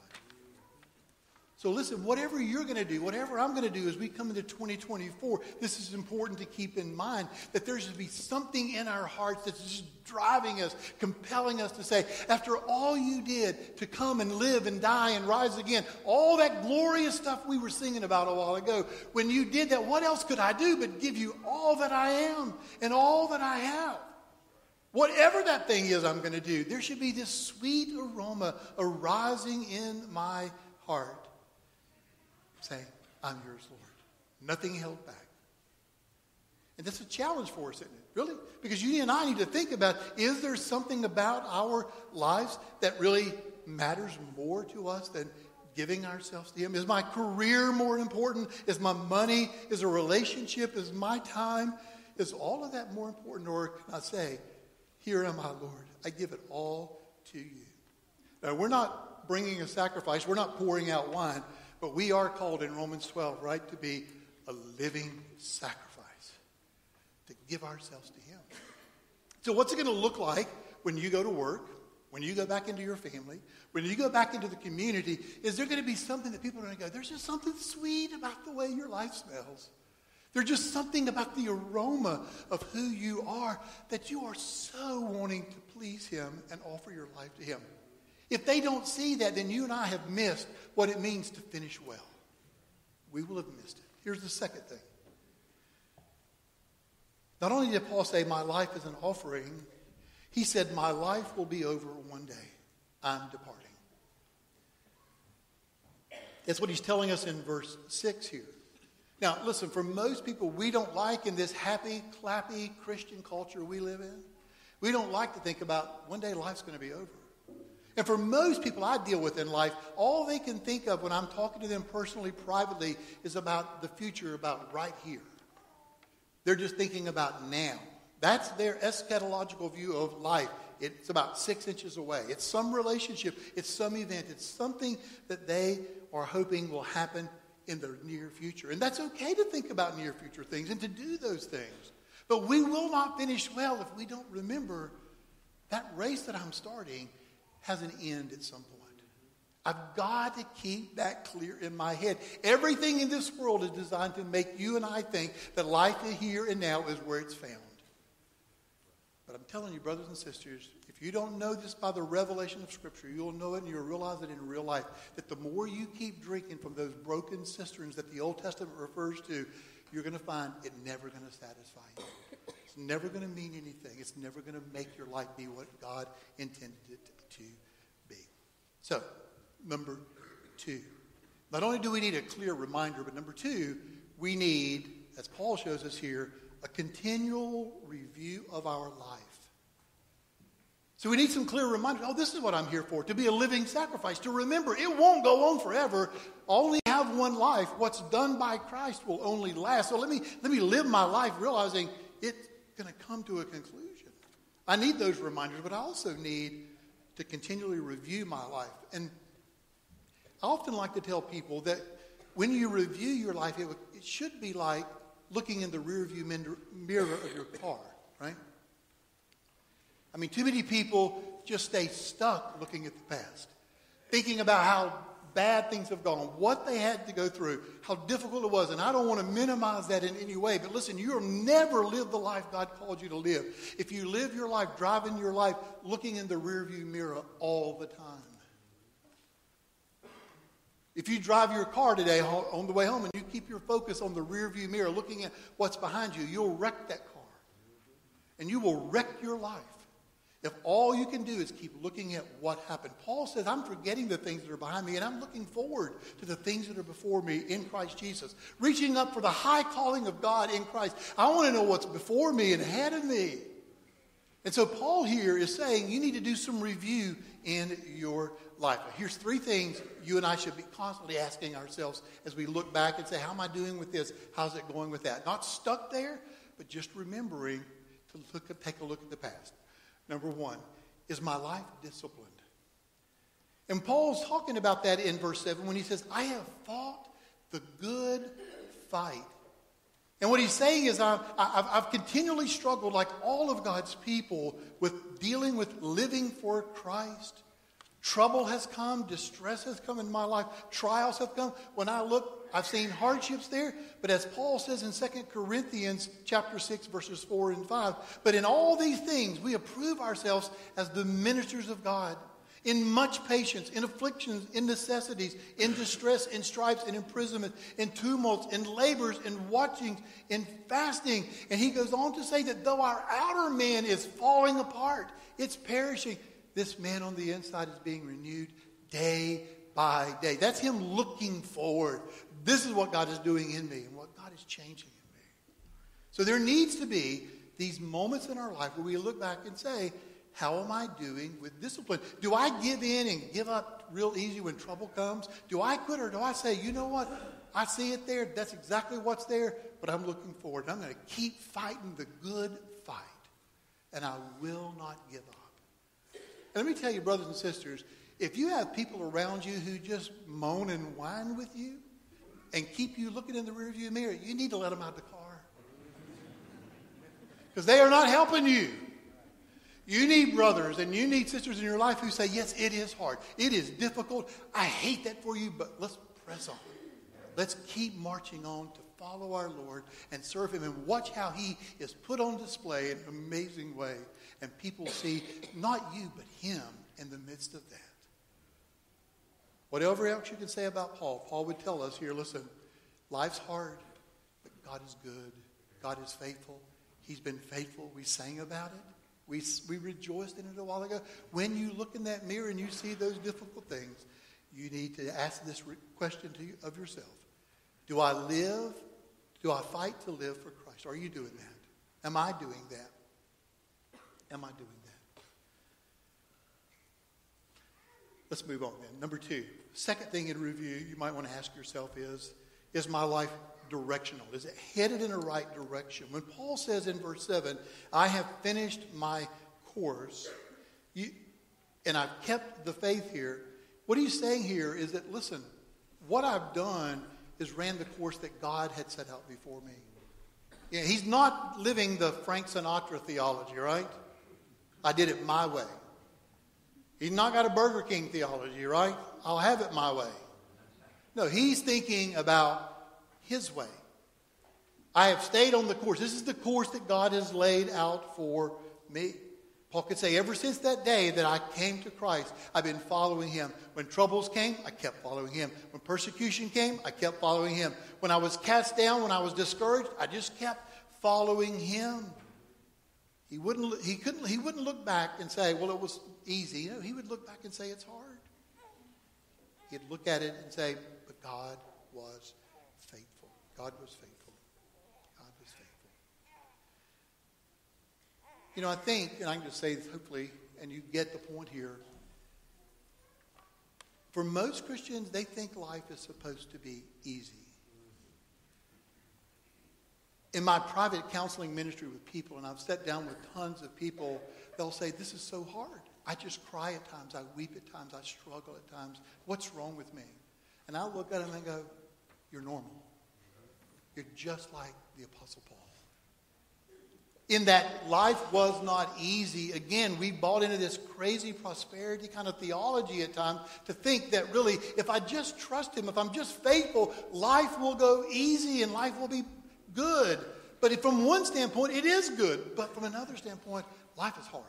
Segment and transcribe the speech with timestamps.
[1.58, 4.28] So listen, whatever you're going to do, whatever I'm going to do as we come
[4.28, 8.86] into 2024, this is important to keep in mind that there should be something in
[8.86, 13.86] our hearts that's just driving us, compelling us to say, after all you did to
[13.88, 18.04] come and live and die and rise again, all that glorious stuff we were singing
[18.04, 21.16] about a while ago, when you did that, what else could I do but give
[21.16, 23.98] you all that I am and all that I have?
[24.92, 29.64] Whatever that thing is I'm going to do, there should be this sweet aroma arising
[29.64, 30.52] in my
[30.86, 31.27] heart
[32.60, 32.86] saying,
[33.22, 33.82] I'm yours, Lord.
[34.40, 35.26] Nothing held back.
[36.76, 38.04] And that's a challenge for us, isn't it?
[38.14, 38.34] Really?
[38.62, 42.98] Because you and I need to think about is there something about our lives that
[43.00, 43.32] really
[43.66, 45.28] matters more to us than
[45.74, 46.74] giving ourselves to Him?
[46.74, 48.48] Is my career more important?
[48.66, 49.50] Is my money?
[49.70, 50.76] Is a relationship?
[50.76, 51.74] Is my time?
[52.16, 53.48] Is all of that more important?
[53.48, 54.38] Or can I say,
[55.00, 55.84] Here am I, Lord.
[56.04, 57.00] I give it all
[57.32, 57.66] to you.
[58.42, 61.42] Now, we're not bringing a sacrifice, we're not pouring out wine.
[61.80, 64.04] But we are called in Romans 12, right, to be
[64.48, 66.32] a living sacrifice,
[67.28, 68.38] to give ourselves to Him.
[69.42, 70.48] So, what's it going to look like
[70.82, 71.68] when you go to work,
[72.10, 73.40] when you go back into your family,
[73.72, 75.18] when you go back into the community?
[75.42, 77.54] Is there going to be something that people are going to go, there's just something
[77.56, 79.70] sweet about the way your life smells?
[80.34, 82.20] There's just something about the aroma
[82.50, 83.58] of who you are
[83.88, 87.60] that you are so wanting to please Him and offer your life to Him.
[88.30, 91.40] If they don't see that, then you and I have missed what it means to
[91.40, 92.06] finish well.
[93.12, 93.84] We will have missed it.
[94.04, 94.78] Here's the second thing.
[97.40, 99.64] Not only did Paul say, My life is an offering,
[100.30, 102.34] he said, My life will be over one day.
[103.02, 103.64] I'm departing.
[106.46, 108.44] That's what he's telling us in verse 6 here.
[109.20, 113.80] Now, listen, for most people, we don't like in this happy, clappy Christian culture we
[113.80, 114.22] live in,
[114.80, 117.17] we don't like to think about one day life's going to be over.
[117.98, 121.10] And for most people I deal with in life, all they can think of when
[121.10, 125.20] I'm talking to them personally, privately, is about the future, about right here.
[126.44, 127.74] They're just thinking about now.
[128.20, 130.48] That's their eschatological view of life
[130.80, 132.22] It's about six inches away.
[132.28, 133.36] It's some relationship.
[133.56, 134.26] It's some event.
[134.30, 135.80] It's something that they
[136.12, 137.28] are hoping will happen
[137.66, 138.70] in the near future.
[138.70, 141.92] And that's okay to think about near future things and to do those things.
[142.28, 144.92] But we will not finish well if we don't remember
[145.70, 147.08] that race that I'm starting
[147.68, 148.78] has an end at some point.
[149.64, 152.16] I've got to keep that clear in my head.
[152.42, 156.46] Everything in this world is designed to make you and I think that life here
[156.46, 157.52] and now is where it's found.
[159.26, 162.62] But I'm telling you, brothers and sisters, if you don't know this by the revelation
[162.62, 164.84] of Scripture, you'll know it and you'll realize it in real life.
[165.16, 169.20] That the more you keep drinking from those broken cisterns that the Old Testament refers
[169.28, 169.44] to,
[169.92, 172.04] you're going to find it never going to satisfy you.
[172.64, 173.98] It's never going to mean anything.
[173.98, 176.06] It's never going to make your life be what God
[176.38, 177.12] intended it to
[178.08, 178.16] be.
[178.82, 179.02] So,
[179.66, 179.98] number
[180.56, 180.80] two.
[181.50, 183.78] Not only do we need a clear reminder, but number two,
[184.18, 189.28] we need, as Paul shows us here, a continual review of our life.
[190.96, 192.04] So we need some clear reminders.
[192.08, 194.98] Oh, this is what I'm here for to be a living sacrifice, to remember it
[194.98, 196.10] won't go on forever.
[196.48, 197.68] only have one life.
[197.78, 199.90] What's done by Christ will only last.
[199.90, 201.88] So let me, let me live my life realizing
[202.20, 204.08] it's going to come to a conclusion.
[204.66, 206.64] I need those reminders, but I also need
[207.18, 208.68] to continually review my life.
[208.92, 209.10] And
[210.40, 211.80] I often like to tell people that
[212.34, 214.86] when you review your life, it, it should be like
[215.32, 216.24] looking in the rearview
[216.72, 217.80] mirror of your car,
[218.20, 218.36] right?
[220.14, 223.48] I mean, too many people just stay stuck looking at the past,
[224.10, 224.92] thinking about how
[225.34, 228.70] bad things have gone, what they had to go through, how difficult it was.
[228.70, 232.10] And I don't want to minimize that in any way, but listen, you'll never live
[232.10, 233.44] the life God called you to live
[233.78, 237.86] if you live your life, driving your life, looking in the rearview mirror all the
[237.86, 238.22] time.
[240.94, 244.02] If you drive your car today on the way home and you keep your focus
[244.02, 247.22] on the rearview mirror, looking at what's behind you, you'll wreck that car.
[248.40, 249.62] And you will wreck your life.
[250.44, 252.94] If all you can do is keep looking at what happened.
[253.04, 256.26] Paul says, I'm forgetting the things that are behind me and I'm looking forward to
[256.26, 258.36] the things that are before me in Christ Jesus.
[258.60, 260.96] Reaching up for the high calling of God in Christ.
[261.16, 263.38] I want to know what's before me and ahead of me.
[264.44, 268.78] And so Paul here is saying you need to do some review in your life.
[268.96, 272.98] Here's three things you and I should be constantly asking ourselves as we look back
[272.98, 274.12] and say, How am I doing with this?
[274.36, 275.26] How's it going with that?
[275.26, 276.20] Not stuck there,
[276.56, 277.64] but just remembering
[278.12, 279.57] to look take a look at the past.
[280.08, 280.58] Number one,
[281.08, 282.28] is my life disciplined?
[283.68, 287.08] And Paul's talking about that in verse 7 when he says, I have fought
[287.50, 288.24] the good
[288.90, 289.24] fight.
[290.20, 294.58] And what he's saying is, I've, I've, I've, continually struggled, like all of God's people,
[294.80, 297.42] with dealing with living for Christ.
[298.02, 301.52] Trouble has come, distress has come in my life, trials have come.
[301.74, 306.58] When I look, I've seen hardships there, but as Paul says in 2 Corinthians chapter
[306.58, 311.04] 6 verses 4 and 5, but in all these things we approve ourselves as the
[311.04, 312.16] ministers of God
[312.64, 318.52] in much patience, in afflictions, in necessities, in distress, in stripes, in imprisonment, in tumults,
[318.54, 321.26] in labors, in watchings, in fasting.
[321.50, 325.08] And he goes on to say that though our outer man is falling apart,
[325.38, 326.18] it's perishing,
[326.54, 328.48] this man on the inside is being renewed
[328.90, 330.34] day by day.
[330.34, 332.02] That's him looking forward.
[332.48, 335.54] This is what God is doing in me and what God is changing in me.
[336.12, 337.24] So there needs to be
[337.58, 339.92] these moments in our life where we look back and say,
[340.32, 342.00] how am I doing with discipline?
[342.22, 345.28] Do I give in and give up real easy when trouble comes?
[345.50, 347.10] Do I quit or do I say, you know what?
[347.54, 348.24] I see it there.
[348.34, 350.70] That's exactly what's there, but I'm looking forward.
[350.70, 352.96] I'm going to keep fighting the good fight,
[353.92, 356.20] and I will not give up.
[356.54, 357.84] And let me tell you, brothers and sisters,
[358.18, 361.74] if you have people around you who just moan and whine with you
[362.52, 365.02] and keep you looking in the rearview mirror, you need to let them out the
[365.02, 365.40] car.
[367.48, 368.68] Because they are not helping you.
[369.86, 372.92] You need brothers and you need sisters in your life who say, Yes, it is
[372.92, 373.18] hard.
[373.38, 374.30] It is difficult.
[374.54, 376.58] I hate that for you, but let's press on.
[377.36, 381.56] Let's keep marching on to follow our Lord and serve Him and watch how He
[381.78, 383.94] is put on display in an amazing way
[384.40, 385.22] and people see
[385.54, 386.62] not you, but him
[386.98, 387.87] in the midst of that.
[389.70, 392.42] Whatever else you can say about Paul, Paul would tell us here listen,
[393.10, 393.78] life's hard,
[394.42, 395.32] but God is good.
[395.82, 396.60] God is faithful.
[397.02, 397.90] He's been faithful.
[397.94, 398.80] We sang about it.
[399.26, 401.00] We, we rejoiced in it a while ago.
[401.32, 404.04] When you look in that mirror and you see those difficult things,
[404.54, 405.62] you need to ask this
[405.96, 407.06] question to you, of yourself
[407.86, 408.72] Do I live?
[409.42, 410.86] Do I fight to live for Christ?
[410.86, 412.06] Are you doing that?
[412.06, 412.90] Am I doing that?
[414.32, 415.22] Am I doing that?
[418.30, 419.00] Let's move on then.
[419.00, 419.44] Number two,
[419.78, 422.32] second thing in review you might want to ask yourself is
[422.74, 423.30] Is my life
[423.70, 424.26] directional?
[424.32, 426.06] Is it headed in the right direction?
[426.10, 427.56] When Paul says in verse 7,
[427.92, 429.26] I have finished my
[429.64, 430.28] course,
[430.94, 431.10] You,
[431.86, 433.42] and I've kept the faith here.
[433.86, 435.42] What he's saying here is that, listen,
[436.06, 437.02] what I've done
[437.38, 439.72] is ran the course that God had set out before me.
[440.70, 443.86] Yeah, he's not living the Frank Sinatra theology, right?
[444.84, 445.64] I did it my way.
[446.98, 448.94] He's not got a Burger King theology, right?
[449.24, 450.08] I'll have it my way.
[451.14, 452.76] No, he's thinking about
[453.22, 453.66] his way.
[454.94, 456.00] I have stayed on the course.
[456.00, 458.56] This is the course that God has laid out for
[458.90, 459.14] me.
[459.70, 463.28] Paul could say, ever since that day that I came to Christ, I've been following
[463.28, 463.52] him.
[463.74, 465.50] When troubles came, I kept following him.
[465.72, 467.74] When persecution came, I kept following him.
[468.00, 472.06] When I was cast down, when I was discouraged, I just kept following him.
[473.28, 476.68] He wouldn't, he couldn't, he wouldn't look back and say, well, it was easy.
[476.68, 478.18] Know, he would look back and say, it's hard.
[479.70, 481.58] He'd look at it and say, but God
[481.92, 482.32] was
[482.80, 483.28] faithful.
[483.56, 484.32] God was faithful.
[485.18, 485.90] God was faithful.
[488.56, 490.30] You know, I think, and I can just say this hopefully,
[490.62, 491.76] and you get the point here.
[494.12, 497.47] For most Christians, they think life is supposed to be easy.
[500.34, 504.20] In my private counseling ministry with people, and I've sat down with tons of people,
[504.56, 505.80] they'll say, This is so hard.
[506.06, 507.14] I just cry at times.
[507.14, 507.92] I weep at times.
[507.94, 509.00] I struggle at times.
[509.26, 510.02] What's wrong with me?
[510.66, 511.62] And I look at them and go,
[512.30, 512.82] You're normal.
[513.96, 515.68] You're just like the Apostle Paul
[517.28, 519.52] in that life was not easy.
[519.52, 524.32] Again, we bought into this crazy prosperity kind of theology at times to think that
[524.32, 528.72] really, if I just trust Him, if I'm just faithful, life will go easy and
[528.72, 529.24] life will be
[529.74, 530.18] good.
[530.60, 532.56] But from one standpoint, it is good.
[532.56, 533.64] But from another standpoint,
[533.96, 534.44] life is hard.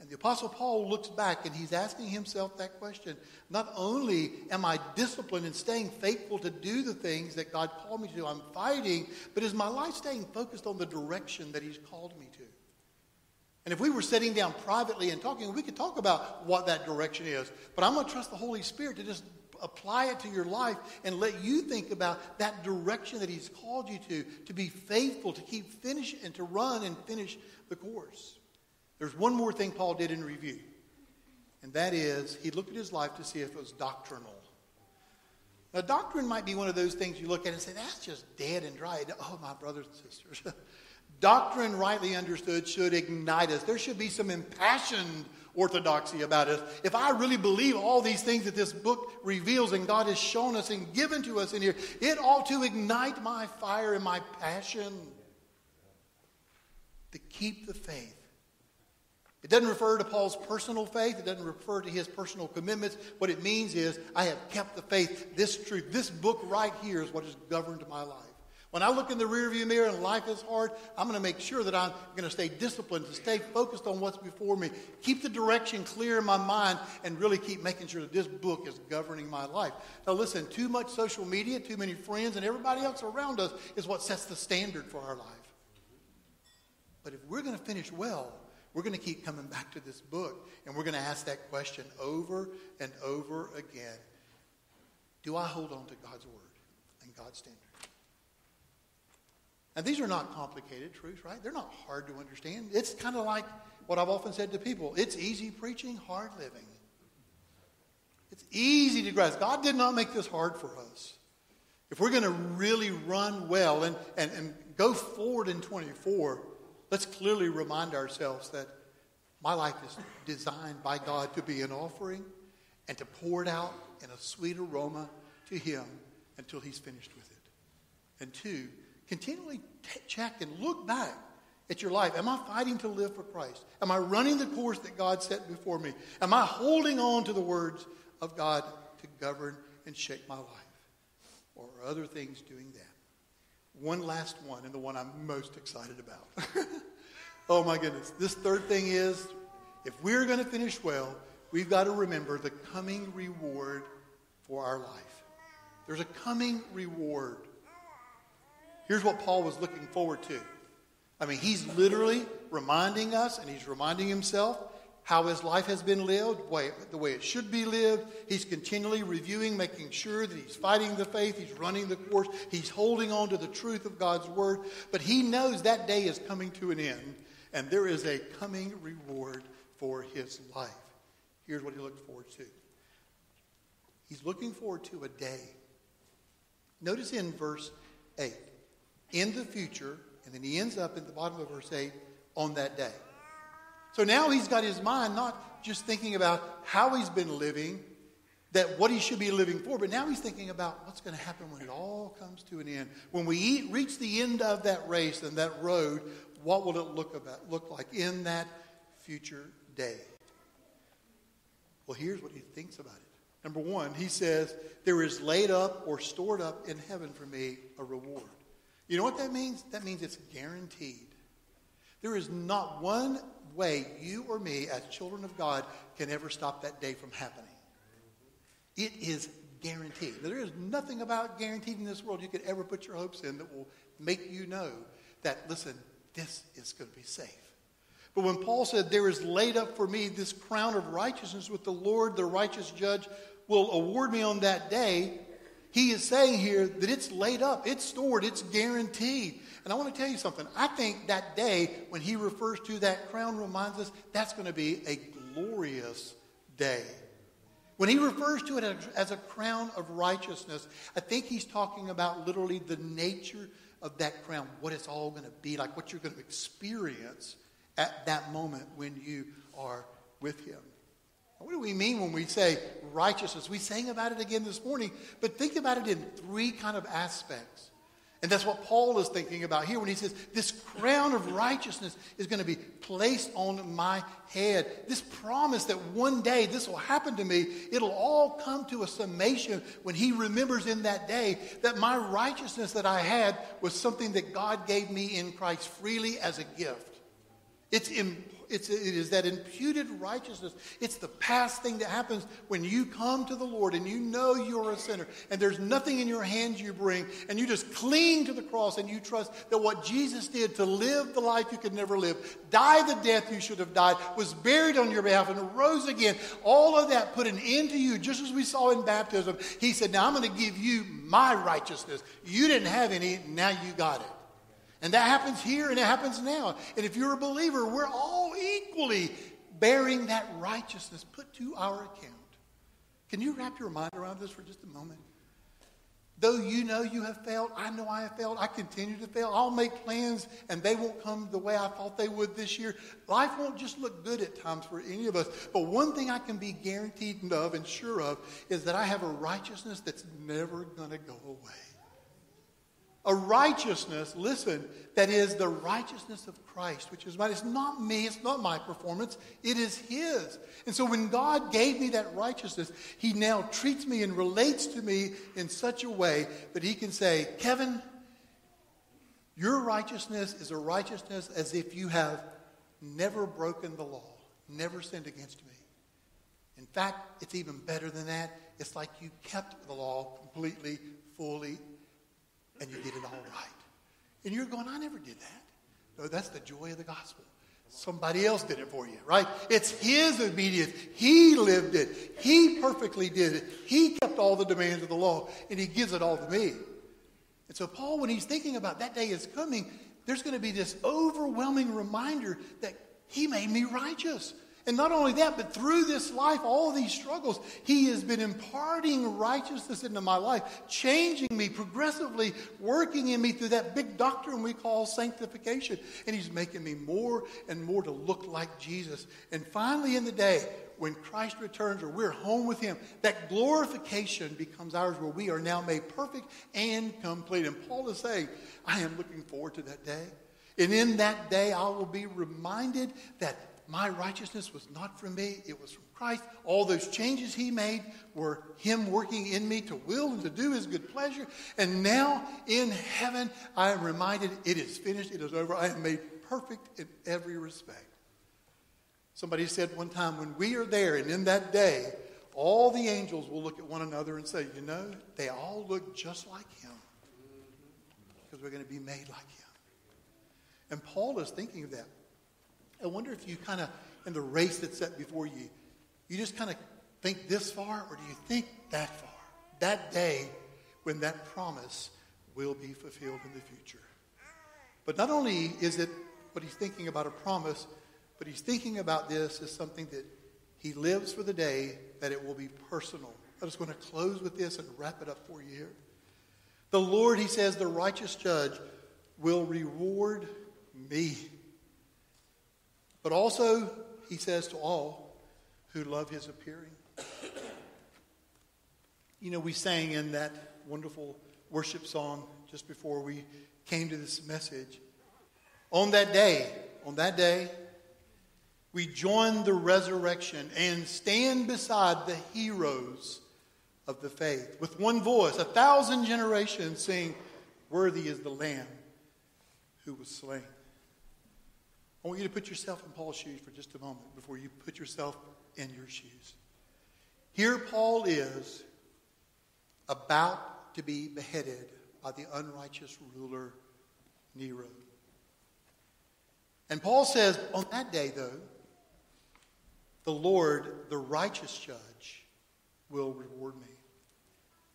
[0.00, 3.16] And the Apostle Paul looks back and he's asking himself that question.
[3.48, 8.02] Not only am I disciplined and staying faithful to do the things that God called
[8.02, 11.62] me to do, I'm fighting, but is my life staying focused on the direction that
[11.62, 12.42] he's called me to?
[13.64, 16.84] And if we were sitting down privately and talking, we could talk about what that
[16.84, 17.50] direction is.
[17.74, 19.24] But I'm going to trust the Holy Spirit to just
[19.62, 23.88] apply it to your life and let you think about that direction that he's called
[23.88, 27.38] you to, to be faithful, to keep finish and to run and finish
[27.68, 28.38] the course.
[28.98, 30.58] There's one more thing Paul did in review,
[31.62, 34.34] and that is he looked at his life to see if it was doctrinal.
[35.74, 38.36] Now, doctrine might be one of those things you look at and say, that's just
[38.36, 39.02] dead and dry.
[39.20, 40.42] Oh, my brothers and sisters.
[41.20, 43.64] doctrine, rightly understood, should ignite us.
[43.64, 46.60] There should be some impassioned orthodoxy about us.
[46.82, 50.56] If I really believe all these things that this book reveals and God has shown
[50.56, 54.20] us and given to us in here, it ought to ignite my fire and my
[54.40, 54.92] passion
[57.12, 58.24] to keep the faith
[59.44, 61.18] it doesn't refer to Paul's personal faith.
[61.18, 62.96] It doesn't refer to his personal commitments.
[63.18, 65.36] What it means is, I have kept the faith.
[65.36, 68.16] This truth, this book right here is what has governed my life.
[68.74, 71.38] When I look in the rearview mirror and life is hard, I'm going to make
[71.38, 74.68] sure that I'm going to stay disciplined, to stay focused on what's before me,
[75.00, 78.66] keep the direction clear in my mind, and really keep making sure that this book
[78.66, 79.72] is governing my life.
[80.08, 83.86] Now, listen, too much social media, too many friends, and everybody else around us is
[83.86, 85.54] what sets the standard for our life.
[87.04, 88.32] But if we're going to finish well,
[88.72, 91.48] we're going to keep coming back to this book and we're going to ask that
[91.48, 92.48] question over
[92.80, 93.98] and over again.
[95.22, 96.58] Do I hold on to God's word
[97.04, 97.60] and God's standard?
[99.76, 101.42] And these are not complicated truths, right?
[101.42, 102.70] They're not hard to understand.
[102.72, 103.44] It's kind of like
[103.86, 106.66] what I've often said to people it's easy preaching, hard living.
[108.30, 109.38] It's easy to grasp.
[109.38, 111.14] God did not make this hard for us.
[111.90, 116.40] If we're going to really run well and, and, and go forward in 24,
[116.94, 118.68] Let's clearly remind ourselves that
[119.42, 122.24] my life is designed by God to be an offering
[122.86, 125.10] and to pour it out in a sweet aroma
[125.48, 125.84] to Him
[126.38, 128.22] until He's finished with it.
[128.22, 128.68] And two,
[129.08, 131.14] continually t- check and look back
[131.70, 132.16] at your life.
[132.16, 133.64] Am I fighting to live for Christ?
[133.80, 135.92] Am I running the course that God set before me?
[136.20, 137.86] Am I holding on to the words
[138.20, 138.64] of God
[139.00, 140.46] to govern and shape my life?
[141.54, 142.82] Or are other things doing that?
[143.80, 146.66] One last one, and the one I'm most excited about.
[147.48, 148.12] oh my goodness.
[148.18, 149.26] This third thing is
[149.84, 151.14] if we're going to finish well,
[151.50, 153.82] we've got to remember the coming reward
[154.46, 155.22] for our life.
[155.86, 157.38] There's a coming reward.
[158.86, 160.38] Here's what Paul was looking forward to.
[161.20, 164.58] I mean, he's literally reminding us, and he's reminding himself
[165.04, 166.40] how his life has been lived,
[166.90, 168.04] the way it should be lived.
[168.26, 172.70] He's continually reviewing, making sure that he's fighting the faith, he's running the course, he's
[172.70, 174.60] holding on to the truth of God's word.
[174.90, 177.14] But he knows that day is coming to an end,
[177.52, 179.44] and there is a coming reward
[179.76, 180.70] for his life.
[181.46, 182.44] Here's what he looked forward to
[184.08, 185.40] he's looking forward to a day.
[186.80, 187.70] Notice in verse
[188.18, 188.32] 8,
[189.12, 191.92] in the future, and then he ends up at the bottom of verse 8,
[192.36, 192.92] on that day.
[193.92, 197.80] So now he's got his mind not just thinking about how he's been living,
[198.52, 201.22] that what he should be living for, but now he's thinking about what's going to
[201.22, 202.88] happen when it all comes to an end.
[203.12, 206.02] When we eat, reach the end of that race and that road,
[206.42, 208.46] what will it look about look like in that
[209.00, 209.96] future day?
[211.86, 213.44] Well, here's what he thinks about it.
[213.44, 217.58] Number one, he says, There is laid up or stored up in heaven for me
[217.78, 218.22] a reward.
[218.88, 219.64] You know what that means?
[219.72, 221.08] That means it's guaranteed.
[222.02, 223.18] There is not one
[223.54, 225.64] way you or me, as children of God,
[225.96, 227.44] can ever stop that day from happening.
[228.76, 229.28] It is
[229.62, 230.14] guaranteed.
[230.22, 233.38] There is nothing about guaranteed in this world you could ever put your hopes in
[233.38, 233.68] that will
[233.98, 234.70] make you know
[235.22, 235.74] that, listen,
[236.12, 237.44] this is going to be safe.
[238.14, 241.64] But when Paul said, There is laid up for me this crown of righteousness with
[241.64, 243.08] the Lord, the righteous judge,
[243.48, 245.18] will award me on that day,
[245.74, 249.40] he is saying here that it's laid up, it's stored, it's guaranteed.
[249.64, 250.46] And I want to tell you something.
[250.54, 254.52] I think that day, when he refers to that crown, reminds us that's going to
[254.52, 255.00] be a
[255.34, 256.14] glorious
[256.56, 256.84] day.
[257.76, 262.24] When he refers to it as a crown of righteousness, I think he's talking about
[262.24, 263.48] literally the nature
[263.82, 267.34] of that crown, what it's all going to be like, what you're going to experience
[267.76, 269.24] at that moment when you
[269.58, 269.86] are
[270.20, 270.60] with him.
[271.38, 272.58] What do we mean when we say
[272.92, 273.50] righteousness?
[273.50, 276.86] We sang about it again this morning, but think about it in three kind of
[276.86, 277.70] aspects.
[278.24, 281.94] And that's what Paul is thinking about here when he says, This crown of righteousness
[282.16, 284.64] is going to be placed on my head.
[284.88, 288.86] This promise that one day this will happen to me, it'll all come to a
[288.86, 294.12] summation when he remembers in that day that my righteousness that I had was something
[294.12, 296.96] that God gave me in Christ freely as a gift.
[297.70, 297.90] It's,
[298.54, 300.54] it's, it is that imputed righteousness.
[300.80, 304.34] It's the past thing that happens when you come to the Lord and you know
[304.34, 308.24] you're a sinner and there's nothing in your hands you bring and you just cling
[308.26, 311.58] to the cross and you trust that what Jesus did to live the life you
[311.58, 315.28] could never live, die the death you should have died, was buried on your behalf
[315.28, 316.14] and rose again.
[316.44, 319.36] All of that put an end to you, just as we saw in baptism.
[319.60, 322.02] He said, Now I'm going to give you my righteousness.
[322.24, 324.06] You didn't have any, now you got it.
[324.84, 326.56] And that happens here and it happens now.
[326.76, 329.10] And if you're a believer, we're all equally
[329.58, 332.12] bearing that righteousness put to our account.
[333.08, 335.00] Can you wrap your mind around this for just a moment?
[336.18, 339.30] Though you know you have failed, I know I have failed, I continue to fail.
[339.32, 342.76] I'll make plans and they won't come the way I thought they would this year.
[343.08, 345.48] Life won't just look good at times for any of us.
[345.54, 348.18] But one thing I can be guaranteed of and sure of
[348.50, 351.63] is that I have a righteousness that's never going to go away
[353.06, 354.64] a righteousness, listen,
[354.94, 357.32] that is the righteousness of Christ, which is mine.
[357.32, 360.38] It's not me, it's not my performance, it is His.
[360.66, 364.82] And so when God gave me that righteousness, He now treats me and relates to
[364.82, 367.82] me in such a way that He can say, Kevin,
[369.36, 372.22] your righteousness is a righteousness as if you have
[372.80, 374.04] never broken the law,
[374.48, 375.52] never sinned against me.
[376.56, 378.30] In fact, it's even better than that.
[378.58, 380.78] It's like you kept the law completely,
[381.16, 381.58] fully,
[382.60, 383.48] and you did it all right.
[384.24, 385.42] And you're going, I never did that.
[385.98, 387.24] No, that's the joy of the gospel.
[387.68, 389.26] Somebody else did it for you, right?
[389.50, 390.72] It's his obedience.
[390.94, 392.14] He lived it.
[392.18, 393.44] He perfectly did it.
[393.66, 396.52] He kept all the demands of the law, and he gives it all to me.
[397.48, 399.70] And so, Paul, when he's thinking about that day is coming,
[400.06, 402.74] there's going to be this overwhelming reminder that
[403.08, 404.34] he made me righteous.
[404.66, 409.18] And not only that, but through this life, all these struggles, He has been imparting
[409.18, 414.54] righteousness into my life, changing me, progressively working in me through that big doctrine we
[414.54, 415.78] call sanctification.
[416.06, 419.06] And He's making me more and more to look like Jesus.
[419.32, 420.48] And finally, in the day,
[420.78, 425.40] when Christ returns or we're home with Him, that glorification becomes ours where we are
[425.40, 427.44] now made perfect and complete.
[427.44, 428.28] And Paul is saying,
[428.64, 430.06] I am looking forward to that day.
[430.56, 433.36] And in that day, I will be reminded that
[433.68, 436.22] my righteousness was not from me, it was from Christ.
[436.44, 437.82] All those changes he made
[438.14, 441.26] were him working in me to will and to do his good pleasure.
[441.56, 445.54] And now in heaven, I am reminded it is finished, it is over.
[445.54, 447.86] I am made perfect in every respect.
[449.14, 451.92] Somebody said one time, when we are there and in that day,
[452.34, 455.96] all the angels will look at one another and say, You know, they all look
[455.96, 456.72] just like him
[458.24, 459.44] because we're going to be made like him.
[460.70, 461.86] And Paul is thinking of that.
[462.82, 463.68] I wonder if you kind of,
[464.06, 465.48] in the race that's set before you,
[466.08, 466.56] you just kind of
[467.00, 469.10] think this far, or do you think that far?
[469.60, 470.28] That day
[470.82, 471.90] when that promise
[472.34, 473.82] will be fulfilled in the future.
[474.86, 475.88] But not only is it
[476.32, 477.66] what he's thinking about a promise,
[478.18, 480.04] but he's thinking about this as something that
[480.58, 483.12] he lives for the day that it will be personal.
[483.40, 485.72] I'm just going to close with this and wrap it up for you here.
[486.70, 488.52] The Lord, he says, the righteous judge
[489.18, 490.26] will reward
[490.90, 491.16] me
[493.04, 493.70] but also,
[494.08, 495.14] he says to all
[495.68, 496.70] who love his appearing.
[499.20, 500.32] You know, we sang in that
[500.66, 501.16] wonderful
[501.50, 503.24] worship song just before we
[503.66, 504.80] came to this message.
[505.70, 506.50] On that day,
[506.86, 507.50] on that day,
[508.72, 513.20] we join the resurrection and stand beside the heroes
[513.86, 517.14] of the faith with one voice, a thousand generations sing,
[517.68, 518.66] Worthy is the Lamb
[519.84, 520.42] who was slain.
[522.04, 524.50] I want you to put yourself in Paul's shoes for just a moment before you
[524.64, 525.16] put yourself
[525.56, 526.34] in your shoes.
[527.32, 528.62] Here, Paul is
[529.88, 531.66] about to be beheaded
[532.02, 533.54] by the unrighteous ruler
[534.34, 534.66] Nero.
[536.68, 538.40] And Paul says, on that day, though,
[540.04, 542.26] the Lord, the righteous judge,
[542.90, 543.66] will reward me.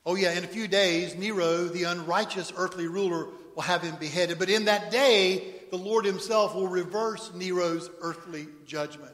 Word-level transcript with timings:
Oh, 0.06 0.15
yeah, 0.15 0.32
in 0.32 0.44
a 0.44 0.48
few 0.48 0.68
days, 0.68 1.15
Nero, 1.15 1.65
the 1.65 1.84
unrighteous 1.84 2.52
earthly 2.58 2.88
ruler, 2.88 3.28
will 3.56 3.62
have 3.62 3.84
him 3.84 3.96
beheaded. 3.98 4.39
But 4.39 4.50
in 4.50 4.65
that 4.65 4.89
day, 4.89 5.59
the 5.72 5.78
Lord 5.78 6.06
himself 6.06 6.56
will 6.56 6.68
reverse 6.68 7.32
Nero's 7.34 7.90
earthly 8.02 8.48
judgment. 8.66 9.14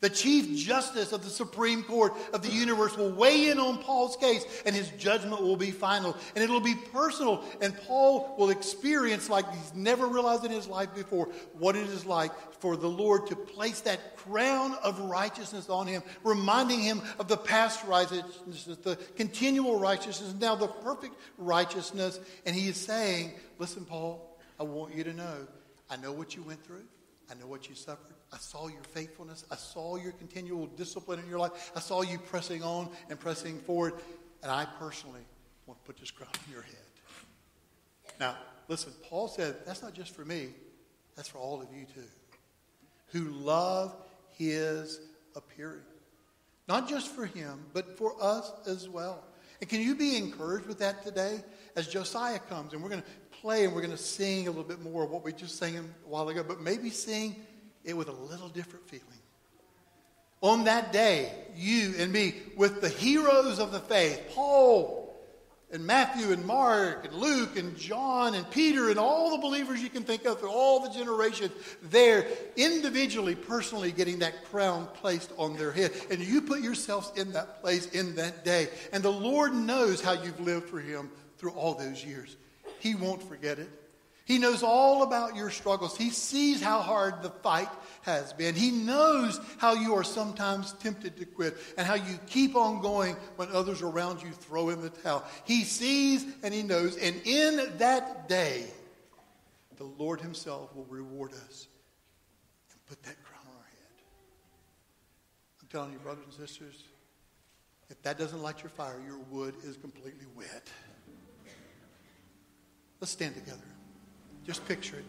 The 0.00 0.08
Chief 0.08 0.56
Justice 0.56 1.12
of 1.12 1.24
the 1.24 1.30
Supreme 1.30 1.82
Court 1.82 2.14
of 2.32 2.40
the 2.40 2.48
universe 2.48 2.96
will 2.96 3.10
weigh 3.10 3.50
in 3.50 3.58
on 3.58 3.78
Paul's 3.78 4.16
case, 4.16 4.46
and 4.64 4.74
his 4.74 4.88
judgment 4.92 5.42
will 5.42 5.58
be 5.58 5.70
final. 5.70 6.16
And 6.34 6.42
it'll 6.42 6.60
be 6.60 6.74
personal, 6.74 7.44
and 7.60 7.76
Paul 7.82 8.34
will 8.38 8.48
experience, 8.48 9.28
like 9.28 9.44
he's 9.52 9.74
never 9.74 10.06
realized 10.06 10.46
in 10.46 10.52
his 10.52 10.66
life 10.66 10.94
before, 10.94 11.26
what 11.52 11.76
it 11.76 11.86
is 11.88 12.06
like 12.06 12.32
for 12.60 12.78
the 12.78 12.88
Lord 12.88 13.26
to 13.26 13.36
place 13.36 13.82
that 13.82 14.16
crown 14.16 14.74
of 14.82 14.98
righteousness 15.00 15.68
on 15.68 15.86
him, 15.86 16.02
reminding 16.24 16.80
him 16.80 17.02
of 17.18 17.28
the 17.28 17.36
past 17.36 17.84
righteousness, 17.84 18.78
the 18.82 18.96
continual 19.16 19.78
righteousness, 19.78 20.34
now 20.40 20.54
the 20.54 20.66
perfect 20.66 21.14
righteousness. 21.36 22.18
And 22.46 22.56
he 22.56 22.68
is 22.68 22.76
saying, 22.76 23.32
Listen, 23.58 23.84
Paul, 23.84 24.38
I 24.58 24.62
want 24.62 24.94
you 24.94 25.04
to 25.04 25.12
know, 25.12 25.46
I 25.90 25.96
know 25.96 26.12
what 26.12 26.36
you 26.36 26.42
went 26.42 26.64
through, 26.64 26.84
I 27.30 27.34
know 27.34 27.46
what 27.46 27.68
you 27.68 27.74
suffered. 27.74 28.14
I 28.32 28.38
saw 28.38 28.68
your 28.68 28.82
faithfulness. 28.82 29.44
I 29.50 29.56
saw 29.56 29.96
your 29.96 30.12
continual 30.12 30.66
discipline 30.66 31.18
in 31.18 31.28
your 31.28 31.38
life. 31.38 31.72
I 31.74 31.80
saw 31.80 32.02
you 32.02 32.18
pressing 32.18 32.62
on 32.62 32.88
and 33.08 33.18
pressing 33.18 33.58
forward. 33.60 33.94
And 34.42 34.50
I 34.50 34.66
personally 34.78 35.20
want 35.66 35.80
to 35.80 35.86
put 35.86 35.98
this 35.98 36.10
crown 36.10 36.30
on 36.32 36.52
your 36.52 36.62
head. 36.62 36.74
Now, 38.18 38.36
listen, 38.68 38.92
Paul 39.08 39.28
said 39.28 39.56
that's 39.66 39.82
not 39.82 39.94
just 39.94 40.14
for 40.14 40.24
me, 40.24 40.48
that's 41.16 41.28
for 41.28 41.38
all 41.38 41.60
of 41.60 41.68
you 41.74 41.86
too, 41.86 42.02
who 43.08 43.30
love 43.30 43.94
his 44.36 45.00
appearing. 45.36 45.82
Not 46.68 46.88
just 46.88 47.08
for 47.08 47.26
him, 47.26 47.64
but 47.72 47.98
for 47.98 48.14
us 48.20 48.52
as 48.66 48.88
well. 48.88 49.24
And 49.60 49.68
can 49.68 49.80
you 49.80 49.94
be 49.94 50.16
encouraged 50.16 50.66
with 50.66 50.78
that 50.78 51.04
today 51.04 51.42
as 51.76 51.88
Josiah 51.88 52.38
comes? 52.38 52.72
And 52.72 52.82
we're 52.82 52.90
going 52.90 53.02
to 53.02 53.29
play 53.40 53.64
and 53.64 53.74
we're 53.74 53.80
going 53.80 53.92
to 53.92 53.96
sing 53.96 54.46
a 54.46 54.50
little 54.50 54.64
bit 54.64 54.82
more 54.82 55.04
of 55.04 55.10
what 55.10 55.24
we 55.24 55.32
just 55.32 55.58
sang 55.58 55.76
a 55.76 55.82
while 56.08 56.28
ago, 56.28 56.44
but 56.46 56.60
maybe 56.60 56.90
sing 56.90 57.36
it 57.84 57.96
with 57.96 58.08
a 58.08 58.12
little 58.12 58.48
different 58.48 58.88
feeling. 58.88 59.06
On 60.42 60.64
that 60.64 60.92
day, 60.92 61.32
you 61.54 61.94
and 61.98 62.12
me, 62.12 62.34
with 62.56 62.80
the 62.80 62.88
heroes 62.88 63.58
of 63.58 63.72
the 63.72 63.80
faith, 63.80 64.20
Paul 64.34 65.00
and 65.72 65.86
Matthew 65.86 66.32
and 66.32 66.44
Mark 66.44 67.04
and 67.04 67.14
Luke 67.14 67.56
and 67.56 67.76
John 67.76 68.34
and 68.34 68.50
Peter 68.50 68.90
and 68.90 68.98
all 68.98 69.30
the 69.30 69.38
believers 69.38 69.82
you 69.82 69.88
can 69.88 70.02
think 70.02 70.24
of 70.24 70.40
through 70.40 70.50
all 70.50 70.80
the 70.80 70.90
generations, 70.90 71.52
there 71.82 72.26
individually, 72.56 73.34
personally 73.34 73.92
getting 73.92 74.18
that 74.20 74.46
crown 74.46 74.88
placed 74.94 75.30
on 75.36 75.56
their 75.56 75.70
head. 75.70 75.92
And 76.10 76.20
you 76.20 76.40
put 76.42 76.60
yourselves 76.60 77.12
in 77.16 77.32
that 77.32 77.60
place 77.60 77.86
in 77.90 78.16
that 78.16 78.44
day. 78.44 78.68
And 78.92 79.02
the 79.02 79.12
Lord 79.12 79.54
knows 79.54 80.00
how 80.00 80.12
you've 80.12 80.40
lived 80.40 80.68
for 80.68 80.80
Him 80.80 81.10
through 81.38 81.52
all 81.52 81.74
those 81.74 82.04
years. 82.04 82.36
He 82.80 82.94
won't 82.94 83.22
forget 83.22 83.58
it. 83.58 83.68
He 84.24 84.38
knows 84.38 84.62
all 84.62 85.02
about 85.02 85.34
your 85.34 85.50
struggles. 85.50 85.96
He 85.96 86.10
sees 86.10 86.62
how 86.62 86.82
hard 86.82 87.20
the 87.20 87.30
fight 87.30 87.68
has 88.02 88.32
been. 88.32 88.54
He 88.54 88.70
knows 88.70 89.40
how 89.58 89.74
you 89.74 89.94
are 89.96 90.04
sometimes 90.04 90.72
tempted 90.74 91.16
to 91.16 91.24
quit 91.24 91.56
and 91.76 91.84
how 91.84 91.94
you 91.94 92.16
keep 92.28 92.54
on 92.54 92.80
going 92.80 93.16
when 93.34 93.48
others 93.50 93.82
around 93.82 94.22
you 94.22 94.30
throw 94.30 94.68
in 94.68 94.82
the 94.82 94.90
towel. 94.90 95.24
He 95.44 95.64
sees 95.64 96.24
and 96.44 96.54
he 96.54 96.62
knows. 96.62 96.96
And 96.96 97.20
in 97.24 97.76
that 97.78 98.28
day, 98.28 98.66
the 99.78 99.84
Lord 99.84 100.20
Himself 100.20 100.76
will 100.76 100.86
reward 100.88 101.32
us 101.32 101.66
and 102.70 102.86
put 102.86 103.02
that 103.02 103.20
crown 103.24 103.42
on 103.48 103.56
our 103.56 103.64
head. 103.64 104.04
I'm 105.60 105.68
telling 105.68 105.92
you, 105.92 105.98
brothers 105.98 106.24
and 106.26 106.34
sisters, 106.34 106.84
if 107.88 108.00
that 108.02 108.16
doesn't 108.16 108.42
light 108.42 108.62
your 108.62 108.70
fire, 108.70 109.00
your 109.04 109.18
wood 109.28 109.56
is 109.64 109.76
completely 109.76 110.26
wet. 110.36 110.68
Let's 113.00 113.12
stand 113.12 113.34
together. 113.34 113.58
Just 114.46 114.66
picture 114.66 114.96
it. 114.96 115.04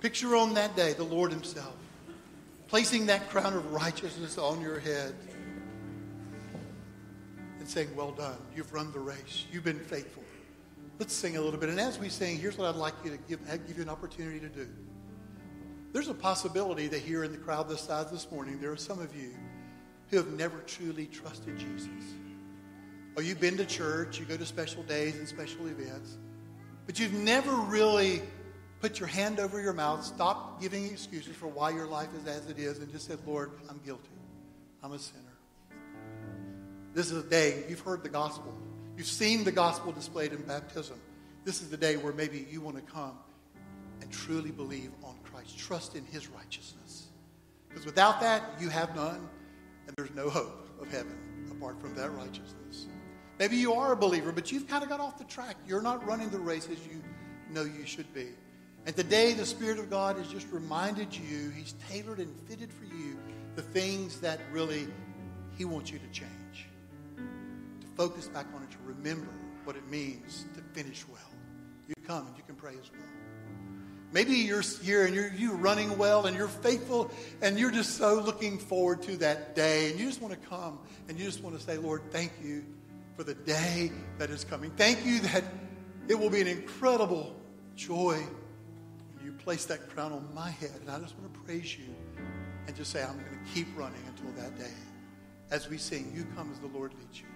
Picture 0.00 0.36
on 0.36 0.54
that 0.54 0.76
day 0.76 0.92
the 0.92 1.04
Lord 1.04 1.30
Himself 1.32 1.74
placing 2.74 3.06
that 3.06 3.28
crown 3.30 3.54
of 3.54 3.72
righteousness 3.72 4.36
on 4.36 4.60
your 4.60 4.80
head 4.80 5.14
and 7.60 7.68
saying, 7.68 7.88
Well 7.94 8.10
done. 8.10 8.36
You've 8.56 8.72
run 8.72 8.90
the 8.92 8.98
race. 8.98 9.46
You've 9.52 9.62
been 9.62 9.78
faithful. 9.78 10.24
Let's 10.98 11.12
sing 11.12 11.36
a 11.36 11.40
little 11.40 11.58
bit. 11.58 11.68
And 11.68 11.78
as 11.78 11.98
we 12.00 12.08
sing, 12.08 12.36
here's 12.36 12.58
what 12.58 12.68
I'd 12.68 12.74
like 12.74 12.94
you 13.04 13.12
to 13.12 13.16
give, 13.28 13.46
give 13.68 13.76
you 13.76 13.82
an 13.82 13.88
opportunity 13.88 14.40
to 14.40 14.48
do. 14.48 14.68
There's 15.92 16.08
a 16.08 16.14
possibility 16.14 16.88
that 16.88 17.00
here 17.00 17.22
in 17.22 17.30
the 17.30 17.38
crowd 17.38 17.68
this 17.68 17.80
side 17.80 18.10
this 18.10 18.28
morning, 18.30 18.60
there 18.60 18.72
are 18.72 18.76
some 18.76 19.00
of 19.00 19.14
you 19.14 19.30
who 20.10 20.16
have 20.16 20.32
never 20.32 20.58
truly 20.66 21.06
trusted 21.06 21.56
Jesus. 21.56 21.88
Or 23.16 23.22
you've 23.22 23.40
been 23.40 23.56
to 23.56 23.64
church, 23.64 24.18
you 24.18 24.24
go 24.24 24.36
to 24.36 24.46
special 24.46 24.82
days 24.82 25.16
and 25.16 25.28
special 25.28 25.66
events, 25.68 26.16
but 26.86 26.98
you've 26.98 27.14
never 27.14 27.52
really 27.52 28.22
put 28.80 29.00
your 29.00 29.08
hand 29.08 29.40
over 29.40 29.60
your 29.60 29.72
mouth, 29.72 30.04
stopped 30.04 30.60
giving 30.60 30.84
excuses 30.86 31.34
for 31.34 31.48
why 31.48 31.70
your 31.70 31.86
life 31.86 32.08
is 32.20 32.26
as 32.26 32.48
it 32.50 32.58
is, 32.58 32.78
and 32.78 32.90
just 32.92 33.06
said, 33.06 33.18
Lord, 33.26 33.52
I'm 33.70 33.80
guilty. 33.84 34.10
I'm 34.82 34.92
a 34.92 34.98
sinner. 34.98 35.22
This 36.92 37.10
is 37.10 37.24
a 37.24 37.28
day 37.28 37.64
you've 37.68 37.80
heard 37.80 38.02
the 38.02 38.08
gospel. 38.08 38.54
You've 38.96 39.06
seen 39.06 39.42
the 39.42 39.52
gospel 39.52 39.90
displayed 39.90 40.32
in 40.32 40.42
baptism. 40.42 41.00
This 41.44 41.62
is 41.62 41.70
the 41.70 41.76
day 41.76 41.96
where 41.96 42.12
maybe 42.12 42.46
you 42.50 42.60
want 42.60 42.76
to 42.76 42.82
come 42.92 43.18
and 44.00 44.12
truly 44.12 44.50
believe 44.50 44.90
on 45.02 45.16
Christ. 45.24 45.58
Trust 45.58 45.96
in 45.96 46.04
his 46.04 46.28
righteousness. 46.28 47.08
Because 47.68 47.86
without 47.86 48.20
that, 48.20 48.42
you 48.60 48.68
have 48.68 48.94
none, 48.94 49.28
and 49.86 49.96
there's 49.96 50.14
no 50.14 50.30
hope 50.30 50.68
of 50.80 50.88
heaven 50.90 51.16
apart 51.50 51.80
from 51.80 51.94
that 51.96 52.12
righteousness. 52.12 52.86
Maybe 53.38 53.56
you 53.56 53.72
are 53.72 53.92
a 53.92 53.96
believer, 53.96 54.30
but 54.30 54.52
you've 54.52 54.68
kind 54.68 54.82
of 54.82 54.88
got 54.88 55.00
off 55.00 55.18
the 55.18 55.24
track. 55.24 55.56
You're 55.66 55.82
not 55.82 56.06
running 56.06 56.30
the 56.30 56.38
race 56.38 56.68
as 56.70 56.78
you 56.86 57.02
know 57.50 57.64
you 57.64 57.84
should 57.84 58.12
be. 58.14 58.28
And 58.86 58.94
today, 58.94 59.32
the 59.32 59.46
Spirit 59.46 59.78
of 59.78 59.90
God 59.90 60.16
has 60.18 60.28
just 60.28 60.46
reminded 60.52 61.14
you, 61.16 61.50
He's 61.50 61.74
tailored 61.88 62.20
and 62.20 62.32
fitted 62.46 62.72
for 62.72 62.84
you 62.84 63.16
the 63.56 63.62
things 63.62 64.20
that 64.20 64.38
really 64.52 64.86
He 65.56 65.64
wants 65.64 65.90
you 65.90 65.98
to 65.98 66.06
change. 66.08 66.68
To 67.16 67.86
focus 67.96 68.28
back 68.28 68.46
on 68.54 68.62
it, 68.62 68.70
to 68.70 68.76
remember 68.84 69.30
what 69.64 69.76
it 69.76 69.88
means 69.88 70.44
to 70.54 70.60
finish 70.78 71.04
well. 71.08 71.18
You 71.88 71.94
come 72.06 72.26
and 72.26 72.36
you 72.36 72.42
can 72.46 72.54
pray 72.54 72.72
as 72.72 72.90
well. 72.92 73.08
Maybe 74.12 74.34
you're 74.34 74.60
here 74.60 75.06
and 75.06 75.14
you're, 75.14 75.32
you're 75.34 75.56
running 75.56 75.98
well 75.98 76.26
and 76.26 76.36
you're 76.36 76.46
faithful 76.46 77.10
and 77.42 77.58
you're 77.58 77.72
just 77.72 77.96
so 77.96 78.20
looking 78.20 78.58
forward 78.58 79.02
to 79.02 79.16
that 79.16 79.56
day. 79.56 79.90
And 79.90 79.98
you 79.98 80.06
just 80.06 80.22
want 80.22 80.40
to 80.40 80.48
come 80.48 80.78
and 81.08 81.18
you 81.18 81.24
just 81.24 81.42
want 81.42 81.58
to 81.58 81.62
say, 81.62 81.78
Lord, 81.78 82.02
thank 82.12 82.30
you 82.40 82.64
for 83.16 83.24
the 83.24 83.34
day 83.34 83.92
that 84.18 84.30
is 84.30 84.44
coming. 84.44 84.70
Thank 84.72 85.04
you 85.04 85.20
that 85.20 85.44
it 86.08 86.18
will 86.18 86.30
be 86.30 86.40
an 86.40 86.48
incredible 86.48 87.34
joy 87.76 88.20
when 89.14 89.24
you 89.24 89.32
place 89.32 89.64
that 89.66 89.88
crown 89.90 90.12
on 90.12 90.28
my 90.34 90.50
head. 90.50 90.72
And 90.80 90.90
I 90.90 90.98
just 90.98 91.16
want 91.18 91.32
to 91.32 91.40
praise 91.40 91.76
you 91.76 91.94
and 92.66 92.74
just 92.76 92.90
say, 92.90 93.02
I'm 93.02 93.18
going 93.18 93.30
to 93.30 93.50
keep 93.52 93.68
running 93.76 94.02
until 94.08 94.32
that 94.42 94.58
day. 94.58 94.72
As 95.50 95.68
we 95.68 95.78
sing, 95.78 96.12
you 96.14 96.26
come 96.36 96.50
as 96.50 96.58
the 96.58 96.66
Lord 96.66 96.92
leads 96.94 97.20
you. 97.20 97.26